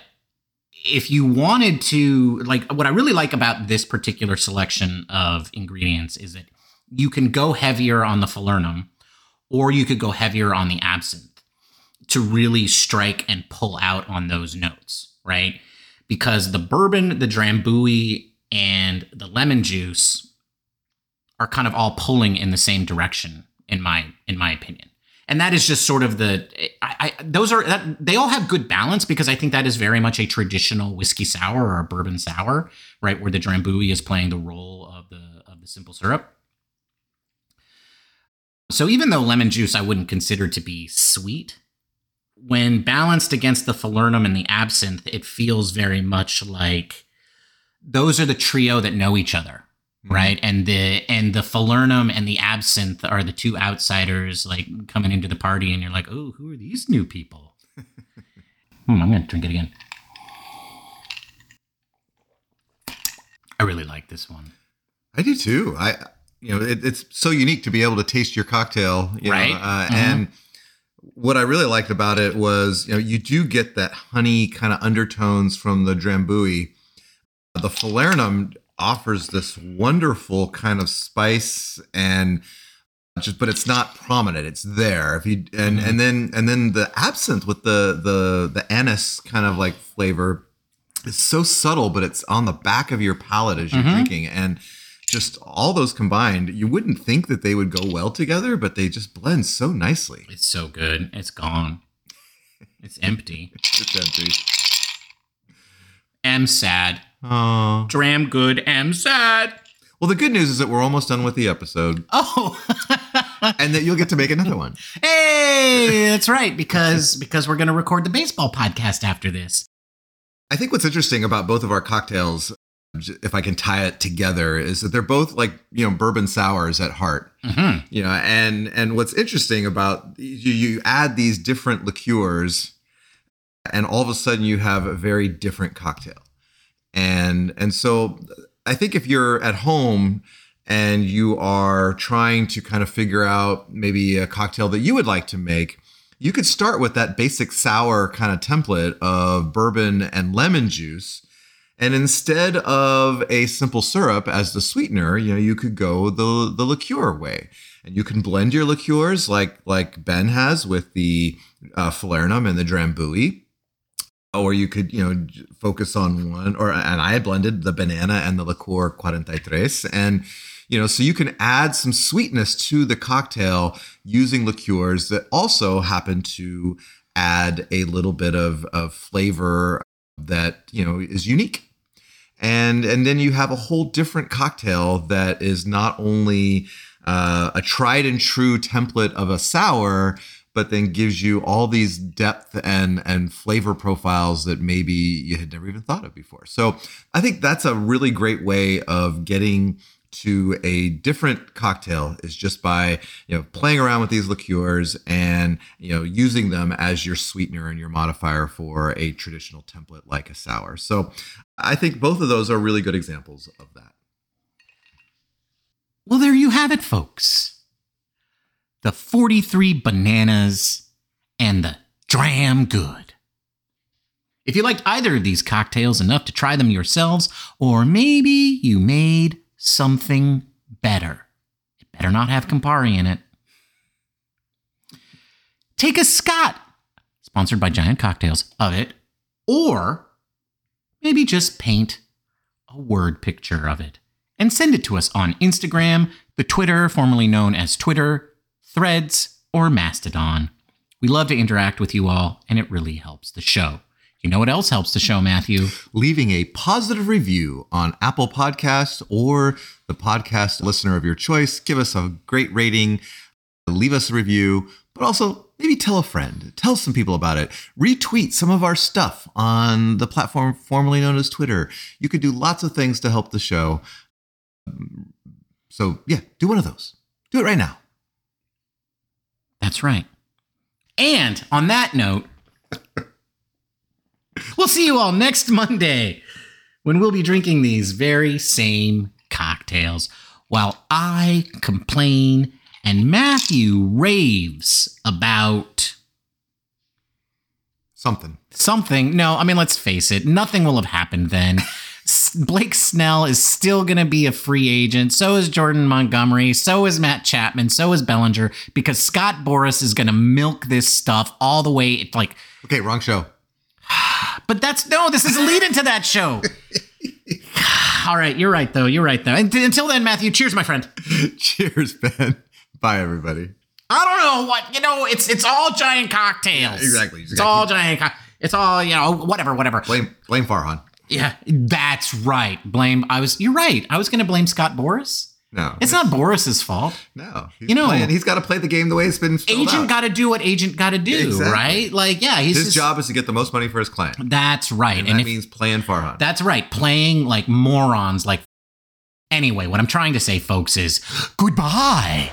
if 0.85 1.11
you 1.11 1.25
wanted 1.27 1.81
to 1.81 2.39
like 2.41 2.71
what 2.73 2.87
i 2.87 2.91
really 2.91 3.13
like 3.13 3.33
about 3.33 3.69
this 3.69 3.85
particular 3.85 4.37
selection 4.37 5.05
of 5.09 5.51
ingredients 5.53 6.17
is 6.17 6.35
that 6.35 6.45
you 6.91 7.11
can 7.11 7.31
go 7.31 7.53
heavier 7.53 8.05
on 8.05 8.21
the 8.21 8.27
falernum 8.27 8.89
or 9.51 9.71
you 9.71 9.85
could 9.85 9.99
go 9.99 10.13
heavier 10.13 10.55
on 10.55 10.69
the 10.69 10.81
absinthe 10.81 11.43
to 12.07 12.21
really 12.21 12.67
strike 12.67 13.25
and 13.29 13.45
pull 13.51 13.79
out 13.83 14.09
on 14.09 14.29
those 14.29 14.55
notes 14.55 15.17
right 15.25 15.61
because 16.09 16.53
the 16.53 16.59
bourbon 16.59 17.19
the 17.19 17.29
drambuie 17.29 18.31
and 18.51 19.07
the 19.13 19.27
lemon 19.27 19.63
juice 19.63 20.33
are 21.39 21.47
kind 21.47 21.69
of 21.69 21.75
all 21.75 21.95
pulling 21.97 22.37
in 22.37 22.51
the 22.51 22.57
same 22.57 22.85
direction 22.85 23.45
in 23.69 23.81
my 23.81 24.07
in 24.27 24.37
my 24.37 24.53
opinion 24.53 24.89
and 25.29 25.41
that 25.41 25.53
is 25.53 25.67
just 25.67 25.87
sort 25.87 26.03
of 26.03 26.17
the 26.19 26.49
I, 26.81 27.13
I 27.19 27.23
those 27.23 27.53
are 27.53 27.63
that 27.63 28.05
they 28.05 28.17
all 28.17 28.29
have 28.29 28.49
good 28.49 28.67
balance 28.67 29.05
because 29.05 29.29
I 29.29 29.35
think 29.35 29.53
that 29.53 29.67
is 29.67 29.77
very 29.77 30.01
much 30.01 30.19
a 30.19 30.27
traditional 30.27 30.97
whiskey 30.97 31.25
sour 31.25 31.67
or 31.67 31.79
a 31.79 31.85
bourbon 31.85 32.19
sour, 32.19 32.71
right, 33.03 33.21
where 33.21 33.31
the 33.31 33.39
drambuie 33.39 33.93
is 33.93 34.01
playing 34.01 34.31
the 34.31 34.39
role 34.39 34.91
of 34.91 35.11
the 35.11 35.43
of 35.47 35.61
the 35.61 35.67
simple 35.67 35.93
syrup. 35.93 36.33
So 38.71 38.89
even 38.89 39.11
though 39.11 39.21
lemon 39.21 39.51
juice 39.51 39.75
I 39.75 39.83
wouldn't 39.83 40.09
consider 40.09 40.49
to 40.49 40.61
be 40.61 40.89
sweet, 40.89 41.59
when 42.47 42.83
balanced 42.83 43.33
against 43.33 43.67
the 43.67 43.73
falernum 43.73 44.25
and 44.25 44.35
the 44.37 44.47
absinthe, 44.49 45.07
it 45.07 45.25
feels 45.25 45.71
very 45.73 46.01
much 46.01 46.45
like 46.45 47.05
those 47.83 48.19
are 48.21 48.27
the 48.27 48.35
trio 48.35 48.81
that 48.81 48.93
know 48.95 49.17
each 49.17 49.35
other 49.35 49.65
right 50.09 50.39
and 50.43 50.65
the 50.67 51.03
and 51.09 51.35
the 51.35 51.41
falernum 51.41 52.11
and 52.13 52.27
the 52.27 52.39
absinthe 52.39 53.05
are 53.05 53.23
the 53.23 53.33
two 53.33 53.57
outsiders 53.59 54.47
like 54.47 54.67
coming 54.87 55.13
into 55.13 55.29
the 55.29 55.37
party 55.37 55.73
and 55.73 55.83
you're 55.83 55.93
like 55.93 56.09
oh 56.11 56.33
who 56.39 56.53
are 56.53 56.57
these 56.57 56.89
new 56.89 57.05
people 57.05 57.55
hmm, 57.77 59.03
i'm 59.03 59.11
gonna 59.11 59.21
drink 59.27 59.45
it 59.45 59.51
again 59.51 59.71
i 63.59 63.65
really 63.65 63.85
like 63.85 64.09
this 64.09 64.29
one 64.31 64.53
I 65.17 65.23
do 65.23 65.35
too. 65.35 65.75
I, 65.77 65.97
you 66.41 66.55
know, 66.57 66.65
it, 66.65 66.85
it's 66.85 67.05
so 67.11 67.31
unique 67.31 67.65
to 67.65 67.71
be 67.71 67.83
able 67.83 67.97
to 67.97 68.05
taste 68.05 68.37
your 68.37 68.45
cocktail, 68.45 69.11
you 69.21 69.33
Right. 69.33 69.51
Know, 69.51 69.57
uh, 69.59 69.89
Mhm. 69.89 69.93
And 69.95 70.29
what 71.15 71.37
I 71.37 71.43
really 71.43 71.65
liked 71.65 71.91
about 71.91 72.19
it 72.19 72.35
was, 72.37 72.87
you 72.87 72.95
know, 72.95 72.99
you 72.99 73.19
do 73.19 73.45
get 73.45 73.75
that 73.77 73.93
honey 73.93 74.49
kind 74.49 74.73
of 74.73 74.83
undertones 74.83 75.57
from 75.57 75.85
the 75.85 75.95
drambuie. 75.95 76.71
The 77.55 77.69
falernum 77.69 78.55
offers 78.79 79.29
this 79.29 79.59
wonderful 79.59 80.51
kind 80.51 80.81
of 80.81 80.89
spice 80.89 81.81
and 81.93 82.43
just, 83.21 83.39
but 83.39 83.49
it's 83.49 83.67
not 83.67 83.97
prominent. 83.97 84.47
It's 84.47 84.63
there. 84.63 85.17
If 85.17 85.27
you 85.27 85.45
and 85.57 85.79
Mhm. 85.81 85.89
and 85.89 85.99
then 86.01 86.31
and 86.35 86.49
then 86.49 86.73
the 86.73 86.93
absinthe 86.97 87.47
with 87.47 87.65
the 87.65 87.99
the 88.01 88.49
the 88.53 88.73
anise 88.73 89.19
kind 89.21 89.45
of 89.45 89.59
like 89.59 89.75
flavor 89.75 90.47
is 91.05 91.17
so 91.17 91.43
subtle, 91.43 91.91
but 91.91 92.05
it's 92.05 92.23
on 92.25 92.45
the 92.45 92.53
back 92.53 92.93
of 92.93 93.01
your 93.03 93.17
palate 93.17 93.59
as 93.59 93.73
you're 93.73 93.83
Mhm. 93.83 93.93
drinking 93.93 94.27
and 94.29 94.61
just 95.11 95.39
all 95.43 95.73
those 95.73 95.93
combined, 95.93 96.51
you 96.51 96.67
wouldn't 96.69 96.99
think 97.01 97.29
that 97.29 97.43
they 97.43 97.55
would 97.55 97.71
go 97.71 97.91
well 97.91 98.11
together, 98.11 98.57
but 98.57 98.75
they 98.75 98.89
just 98.89 99.15
blend 99.15 99.47
so 99.47 99.69
nicely. 99.73 100.27
it's 100.29 100.47
so 100.47 100.69
good 100.69 101.11
it's 101.13 101.31
gone 101.31 101.81
it's 102.83 102.99
empty 103.03 103.53
It's 103.81 103.97
empty. 103.97 104.33
am 106.25 106.47
sad 106.47 107.01
Oh. 107.23 107.87
dram 107.89 108.29
good 108.29 108.63
am 108.67 108.93
sad 108.93 109.59
Well, 110.01 110.09
the 110.09 110.15
good 110.15 110.31
news 110.33 110.49
is 110.51 110.59
that 110.59 110.69
we're 110.69 110.83
almost 110.83 111.09
done 111.09 111.25
with 111.25 111.35
the 111.35 111.49
episode 111.49 112.05
oh 112.13 112.57
and 113.59 113.75
that 113.75 113.83
you'll 113.83 113.97
get 113.97 114.09
to 114.11 114.17
make 114.17 114.31
another 114.31 114.57
one. 114.57 114.77
hey 115.03 116.09
that's 116.11 116.29
right 116.29 116.57
because 116.57 117.17
because 117.17 117.49
we're 117.49 117.57
gonna 117.57 117.73
record 117.73 118.05
the 118.05 118.11
baseball 118.11 118.53
podcast 118.53 119.03
after 119.05 119.31
this 119.31 119.67
I 120.51 120.57
think 120.57 120.73
what's 120.73 120.85
interesting 120.87 121.25
about 121.25 121.47
both 121.47 121.63
of 121.63 121.71
our 121.71 121.83
cocktails, 121.83 122.57
if 122.95 123.35
I 123.35 123.41
can 123.41 123.55
tie 123.55 123.85
it 123.87 124.01
together, 124.01 124.59
is 124.59 124.81
that 124.81 124.89
they're 124.89 125.03
both 125.03 125.33
like, 125.35 125.53
you 125.71 125.89
know, 125.89 125.95
bourbon 125.97 126.27
sours 126.27 126.81
at 126.81 126.93
heart. 126.93 127.33
Mhm. 127.45 127.85
you 127.91 128.03
know 128.03 128.11
and 128.11 128.67
and 128.75 128.97
what's 128.97 129.15
interesting 129.15 129.65
about 129.65 130.09
you 130.19 130.53
you 130.53 130.81
add 130.85 131.15
these 131.17 131.39
different 131.39 131.85
liqueurs 131.85 132.73
and 133.73 133.87
all 133.87 134.03
of 134.03 134.09
a 134.09 134.15
sudden 134.15 134.45
you 134.45 134.59
have 134.59 134.87
a 134.87 134.93
very 134.95 135.29
different 135.29 135.77
cocktail 135.77 136.21
and 136.93 137.55
and 137.57 137.73
so 137.73 138.19
i 138.67 138.75
think 138.75 138.97
if 138.97 139.07
you're 139.07 139.41
at 139.41 139.55
home 139.57 140.21
and 140.67 141.05
you 141.05 141.39
are 141.39 141.95
trying 141.95 142.49
to 142.49 142.61
kind 142.61 142.83
of 142.83 142.91
figure 142.91 143.23
out 143.23 143.73
maybe 143.73 144.19
a 144.19 144.27
cocktail 144.27 144.69
that 144.69 144.81
you 144.81 144.93
would 144.97 145.07
like 145.07 145.29
to 145.29 145.39
make 145.39 145.79
you 146.19 146.33
could 146.33 146.45
start 146.47 146.81
with 146.81 146.95
that 146.95 147.17
basic 147.17 147.53
sour 147.53 148.09
kind 148.09 148.33
of 148.33 148.41
template 148.41 148.99
of 149.01 149.53
bourbon 149.53 150.03
and 150.03 150.35
lemon 150.35 150.69
juice 150.69 151.25
and 151.79 151.95
instead 151.95 152.57
of 152.57 153.23
a 153.31 153.47
simple 153.47 153.83
syrup 153.83 154.27
as 154.27 154.53
the 154.53 154.61
sweetener, 154.61 155.17
you 155.17 155.33
know, 155.33 155.39
you 155.39 155.55
could 155.55 155.77
go 155.77 156.11
the 156.11 156.53
the 156.55 156.65
liqueur 156.65 157.17
way, 157.17 157.49
and 157.85 157.97
you 157.97 158.03
can 158.03 158.21
blend 158.21 158.53
your 158.53 158.65
liqueurs 158.65 159.29
like 159.29 159.59
like 159.65 160.05
Ben 160.05 160.29
has 160.29 160.67
with 160.67 160.93
the 160.95 161.39
uh, 161.77 161.91
falernum 161.91 162.49
and 162.49 162.59
the 162.59 162.65
drambuie, 162.65 163.43
or 164.35 164.53
you 164.53 164.67
could 164.67 164.93
you 164.93 165.05
know 165.05 165.27
focus 165.61 165.95
on 165.95 166.33
one. 166.33 166.57
Or 166.57 166.73
and 166.73 167.01
I 167.01 167.19
blended 167.21 167.63
the 167.63 167.73
banana 167.73 168.23
and 168.25 168.39
the 168.39 168.45
liqueur 168.45 168.91
43, 168.91 169.69
and 169.93 170.25
you 170.69 170.81
know, 170.81 170.89
so 170.89 171.05
you 171.05 171.15
can 171.15 171.37
add 171.39 171.77
some 171.77 171.93
sweetness 171.93 172.57
to 172.69 172.85
the 172.85 172.97
cocktail 172.97 173.79
using 174.05 174.45
liqueurs 174.45 175.09
that 175.11 175.27
also 175.31 175.81
happen 175.81 176.23
to 176.23 176.77
add 177.15 177.69
a 177.71 177.85
little 177.85 178.13
bit 178.13 178.35
of 178.35 178.65
of 178.67 178.93
flavor 178.93 179.81
that 180.19 180.65
you 180.73 180.85
know 180.85 180.99
is 180.99 181.25
unique 181.27 181.68
and 182.41 182.85
and 182.85 183.07
then 183.07 183.19
you 183.19 183.33
have 183.33 183.51
a 183.51 183.57
whole 183.57 183.85
different 183.85 184.31
cocktail 184.31 184.99
that 184.99 185.41
is 185.43 185.67
not 185.67 185.99
only 185.99 186.67
uh, 187.05 187.51
a 187.55 187.63
tried 187.63 188.05
and 188.07 188.21
true 188.21 188.59
template 188.59 189.13
of 189.15 189.31
a 189.31 189.39
sour 189.39 190.17
but 190.55 190.71
then 190.71 190.93
gives 190.93 191.23
you 191.23 191.41
all 191.45 191.69
these 191.69 191.99
depth 191.99 192.59
and 192.65 193.01
and 193.05 193.33
flavor 193.33 193.75
profiles 193.75 194.45
that 194.45 194.61
maybe 194.61 194.93
you 194.93 195.37
had 195.37 195.53
never 195.53 195.69
even 195.69 195.83
thought 195.83 196.05
of 196.05 196.13
before. 196.15 196.45
So 196.47 196.77
I 197.15 197.21
think 197.21 197.41
that's 197.41 197.65
a 197.65 197.77
really 197.77 198.11
great 198.11 198.45
way 198.45 198.83
of 198.83 199.25
getting 199.25 199.79
to 200.11 200.59
a 200.65 200.89
different 200.89 201.55
cocktail 201.55 202.17
is 202.25 202.35
just 202.35 202.61
by 202.61 202.99
you 203.27 203.37
know 203.37 203.45
playing 203.53 203.79
around 203.79 204.01
with 204.01 204.11
these 204.11 204.27
liqueurs 204.27 204.97
and 205.07 205.59
you 205.79 205.95
know 205.95 206.03
using 206.03 206.51
them 206.51 206.73
as 206.73 207.07
your 207.07 207.15
sweetener 207.15 207.69
and 207.69 207.79
your 207.79 207.89
modifier 207.89 208.49
for 208.49 208.95
a 208.97 209.13
traditional 209.13 209.63
template 209.63 210.03
like 210.07 210.29
a 210.29 210.35
sour. 210.35 210.77
So 210.77 211.13
I 211.59 211.75
think 211.75 212.01
both 212.01 212.21
of 212.21 212.29
those 212.29 212.51
are 212.51 212.59
really 212.59 212.81
good 212.81 212.95
examples 212.95 213.49
of 213.59 213.67
that. 213.75 213.93
Well, 216.07 216.19
there 216.19 216.35
you 216.35 216.51
have 216.51 216.73
it, 216.73 216.83
folks 216.83 217.59
the 218.83 218.93
43 218.93 219.81
bananas, 219.81 220.89
and 221.39 221.65
the 221.65 221.77
dram 222.07 222.65
good. 222.65 223.15
If 224.45 224.57
you 224.57 224.63
liked 224.63 224.83
either 224.87 225.17
of 225.17 225.25
these 225.25 225.43
cocktails 225.43 226.01
enough 226.01 226.25
to 226.27 226.33
try 226.33 226.57
them 226.57 226.71
yourselves, 226.71 227.29
or 227.59 227.85
maybe 227.85 228.61
you 228.63 228.79
made 228.79 229.39
something 229.57 230.47
better, 230.81 231.27
it 231.81 231.93
better 231.93 232.11
not 232.11 232.31
have 232.31 232.49
Campari 232.49 232.97
in 232.97 233.07
it. 233.07 233.19
Take 235.77 235.99
a 235.99 236.05
Scott, 236.05 236.57
sponsored 237.23 237.61
by 237.61 237.71
Giant 237.71 237.99
Cocktails, 237.99 238.55
of 238.59 238.73
it, 238.73 238.95
or 239.47 240.07
maybe 241.03 241.25
just 241.25 241.59
paint 241.59 242.01
a 242.69 242.81
word 242.81 243.23
picture 243.23 243.69
of 243.69 243.81
it 243.81 243.99
and 244.39 244.53
send 244.53 244.75
it 244.75 244.85
to 244.85 244.97
us 244.97 245.11
on 245.15 245.35
Instagram, 245.35 246.11
the 246.37 246.45
Twitter, 246.45 246.89
formerly 246.89 247.27
known 247.27 247.55
as 247.55 247.77
Twitter, 247.77 248.33
Threads, 248.65 249.39
or 249.53 249.71
Mastodon. 249.71 250.51
We 251.01 251.09
love 251.09 251.29
to 251.29 251.39
interact 251.39 251.81
with 251.81 251.95
you 251.95 252.09
all, 252.09 252.43
and 252.49 252.59
it 252.59 252.71
really 252.71 252.97
helps 252.97 253.31
the 253.31 253.41
show. 253.41 253.81
You 254.21 254.31
know 254.31 254.41
what 254.41 254.49
else 254.49 254.71
helps 254.71 254.93
the 254.93 254.99
show, 254.99 255.21
Matthew? 255.21 255.69
Leaving 255.93 256.33
a 256.33 256.47
positive 256.47 257.07
review 257.07 257.69
on 257.71 257.97
Apple 258.01 258.29
Podcasts 258.29 259.01
or 259.09 259.57
the 259.87 259.95
podcast 259.95 260.61
listener 260.61 260.97
of 260.97 261.05
your 261.05 261.15
choice. 261.15 261.61
Give 261.61 261.79
us 261.79 261.95
a 261.95 262.17
great 262.27 262.53
rating, 262.53 263.01
leave 263.69 263.93
us 263.93 264.11
a 264.11 264.15
review, 264.15 264.69
but 264.93 265.05
also 265.05 265.48
maybe 265.59 265.77
tell 265.77 265.99
a 265.99 266.03
friend, 266.03 266.53
tell 266.57 266.77
some 266.77 266.93
people 266.93 267.15
about 267.15 267.37
it. 267.37 267.51
Retweet 267.79 268.33
some 268.33 268.51
of 268.51 268.63
our 268.63 268.77
stuff 268.77 269.29
on 269.35 269.99
the 269.99 270.07
platform 270.07 270.55
formerly 270.55 271.01
known 271.01 271.17
as 271.17 271.29
Twitter. 271.29 271.69
You 271.99 272.09
could 272.09 272.21
do 272.21 272.31
lots 272.31 272.63
of 272.63 272.73
things 272.73 273.01
to 273.01 273.11
help 273.11 273.31
the 273.31 273.39
show. 273.39 273.81
So, 275.69 276.01
yeah, 276.07 276.21
do 276.39 276.49
one 276.49 276.59
of 276.59 276.65
those. 276.65 276.97
Do 277.31 277.41
it 277.41 277.45
right 277.45 277.59
now. 277.59 277.79
That's 279.61 279.83
right. 279.83 280.07
And 280.97 281.45
on 281.53 281.67
that 281.69 281.95
note, 281.95 282.27
we'll 284.57 284.69
see 284.69 284.87
you 284.87 284.99
all 284.99 285.13
next 285.13 285.51
Monday 285.51 286.23
when 286.83 287.01
we'll 287.01 287.13
be 287.13 287.23
drinking 287.23 287.63
these 287.63 287.93
very 287.93 288.39
same 288.39 289.13
cocktails 289.31 290.09
while 290.49 290.85
I 290.91 291.47
complain 291.61 292.58
and 292.85 293.11
Matthew 293.11 293.85
raves 293.85 294.99
about 295.05 295.97
something. 297.95 298.39
Something. 298.51 299.17
No, 299.17 299.37
I 299.37 299.45
mean, 299.45 299.57
let's 299.57 299.77
face 299.77 300.11
it, 300.11 300.27
nothing 300.27 300.65
will 300.65 300.77
have 300.77 300.87
happened 300.87 301.31
then. 301.31 301.59
Blake 302.35 302.75
Snell 302.75 303.27
is 303.27 303.43
still 303.43 303.85
going 303.85 303.99
to 303.99 304.07
be 304.07 304.25
a 304.25 304.33
free 304.33 304.69
agent. 304.69 305.13
So 305.13 305.37
is 305.37 305.49
Jordan 305.49 305.87
Montgomery. 305.87 306.55
So 306.55 306.87
is 306.87 306.99
Matt 306.99 307.25
Chapman. 307.25 307.69
So 307.69 307.93
is 307.93 308.01
Bellinger 308.01 308.51
because 308.73 308.99
Scott 308.99 309.45
Boras 309.45 309.83
is 309.83 309.93
going 309.93 310.07
to 310.07 310.13
milk 310.13 310.67
this 310.67 310.93
stuff 310.93 311.35
all 311.41 311.63
the 311.63 311.71
way. 311.71 311.95
It's 311.95 312.15
like, 312.15 312.35
okay, 312.65 312.81
wrong 312.81 313.01
show. 313.01 313.27
But 314.47 314.63
that's 314.63 314.89
no, 314.89 315.11
this 315.11 315.27
is 315.27 315.37
leading 315.37 315.75
to 315.75 315.83
that 315.83 316.07
show. 316.07 316.41
all 318.09 318.17
right, 318.17 318.37
you're 318.37 318.51
right, 318.51 318.73
though. 318.73 318.87
You're 318.87 319.05
right, 319.05 319.23
though. 319.23 319.35
And 319.35 319.55
until 319.55 319.89
then, 319.89 320.05
Matthew, 320.05 320.31
cheers, 320.31 320.55
my 320.55 320.63
friend. 320.63 320.89
cheers, 321.39 321.95
Ben. 321.95 322.43
Bye, 322.81 323.01
everybody. 323.01 323.51
I 323.91 324.05
don't 324.05 324.45
know 324.45 324.49
what, 324.49 324.75
you 324.75 324.81
know, 324.81 325.07
it's 325.07 325.29
it's 325.29 325.45
all 325.45 325.73
giant 325.73 326.11
cocktails. 326.11 326.61
Yeah, 326.61 326.75
exactly. 326.75 327.23
It's 327.23 327.41
all 327.41 327.67
giant. 327.67 328.01
Co- 328.01 328.09
it's 328.41 328.55
all, 328.55 328.85
you 328.85 328.95
know, 328.95 329.13
whatever, 329.13 329.55
whatever. 329.55 329.81
Blame, 329.81 330.15
blame 330.29 330.45
Farhan. 330.45 330.83
Yeah, 331.09 331.37
that's 331.47 332.13
right. 332.13 332.59
Blame. 332.71 333.07
I 333.09 333.21
was. 333.21 333.41
You're 333.41 333.55
right. 333.55 333.87
I 333.89 333.97
was 333.97 334.11
going 334.11 334.19
to 334.19 334.27
blame 334.27 334.47
Scott 334.47 334.73
Boras. 334.73 335.33
No, 335.51 335.69
it's, 335.81 335.85
it's 335.85 335.93
not 335.93 336.07
Boras's 336.09 336.61
fault. 336.61 336.95
No, 337.15 337.49
you 337.59 337.75
know 337.75 337.87
playing, 337.87 338.11
he's 338.11 338.23
got 338.23 338.35
to 338.35 338.43
play 338.43 338.59
the 338.59 338.69
game 338.69 338.91
the 338.91 338.95
way 338.95 339.07
it's 339.07 339.19
been. 339.19 339.39
Agent 339.49 339.89
got 339.89 340.03
to 340.03 340.11
do 340.11 340.29
what 340.29 340.43
agent 340.43 340.77
got 340.77 340.91
to 340.91 340.99
do, 340.99 341.29
exactly. 341.29 341.51
right? 341.51 341.91
Like, 341.91 342.21
yeah, 342.21 342.37
his 342.37 342.65
just, 342.65 342.77
job 342.77 342.99
is 342.99 343.07
to 343.07 343.15
get 343.15 343.25
the 343.25 343.33
most 343.33 343.55
money 343.55 343.69
for 343.69 343.79
his 343.79 343.89
client. 343.89 344.19
That's 344.29 344.71
right, 344.71 344.99
and, 344.99 345.09
and 345.09 345.19
that 345.19 345.23
if, 345.23 345.27
means 345.27 345.47
playing 345.47 345.81
Farhan. 345.81 346.19
That's 346.19 346.43
right, 346.43 346.71
playing 346.71 347.25
like 347.25 347.49
morons. 347.49 348.27
Like, 348.27 348.41
anyway, 349.31 349.67
what 349.67 349.81
I'm 349.81 349.87
trying 349.87 350.13
to 350.13 350.21
say, 350.21 350.39
folks, 350.39 350.77
is 350.77 351.03
goodbye. 351.39 352.31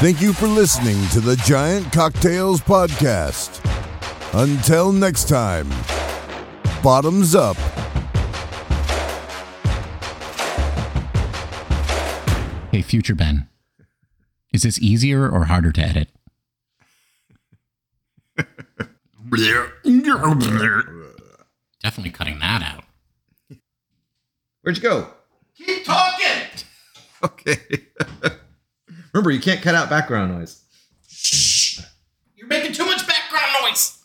Thank 0.00 0.22
you 0.22 0.32
for 0.32 0.46
listening 0.46 1.08
to 1.08 1.18
the 1.18 1.34
Giant 1.44 1.92
Cocktails 1.92 2.60
Podcast. 2.60 3.58
Until 4.32 4.92
next 4.92 5.28
time, 5.28 5.68
bottoms 6.84 7.34
up. 7.34 7.56
Hey, 12.70 12.80
future 12.80 13.16
Ben, 13.16 13.48
is 14.52 14.62
this 14.62 14.78
easier 14.80 15.28
or 15.28 15.46
harder 15.46 15.72
to 15.72 15.80
edit? 15.80 16.08
Definitely 21.82 22.12
cutting 22.12 22.38
that 22.38 22.62
out. 22.62 22.84
Where'd 24.62 24.76
you 24.76 24.82
go? 24.84 25.08
Keep 25.56 25.84
talking. 25.84 26.64
okay. 27.24 27.58
Remember, 29.12 29.30
you 29.30 29.40
can't 29.40 29.62
cut 29.62 29.74
out 29.74 29.88
background 29.90 30.36
noise. 30.36 30.62
Shh. 31.08 31.80
You're 32.36 32.46
making 32.48 32.72
too 32.72 32.84
much 32.84 33.06
background 33.06 33.52
noise. 33.62 33.98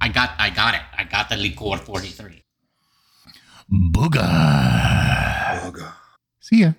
I 0.00 0.08
got 0.08 0.30
I 0.38 0.50
got 0.50 0.74
it. 0.74 0.80
I 0.96 1.04
got 1.04 1.28
the 1.28 1.36
Licor 1.36 1.78
43. 1.78 2.42
Booga. 3.92 5.60
Booga. 5.60 5.92
See 6.40 6.60
ya. 6.62 6.70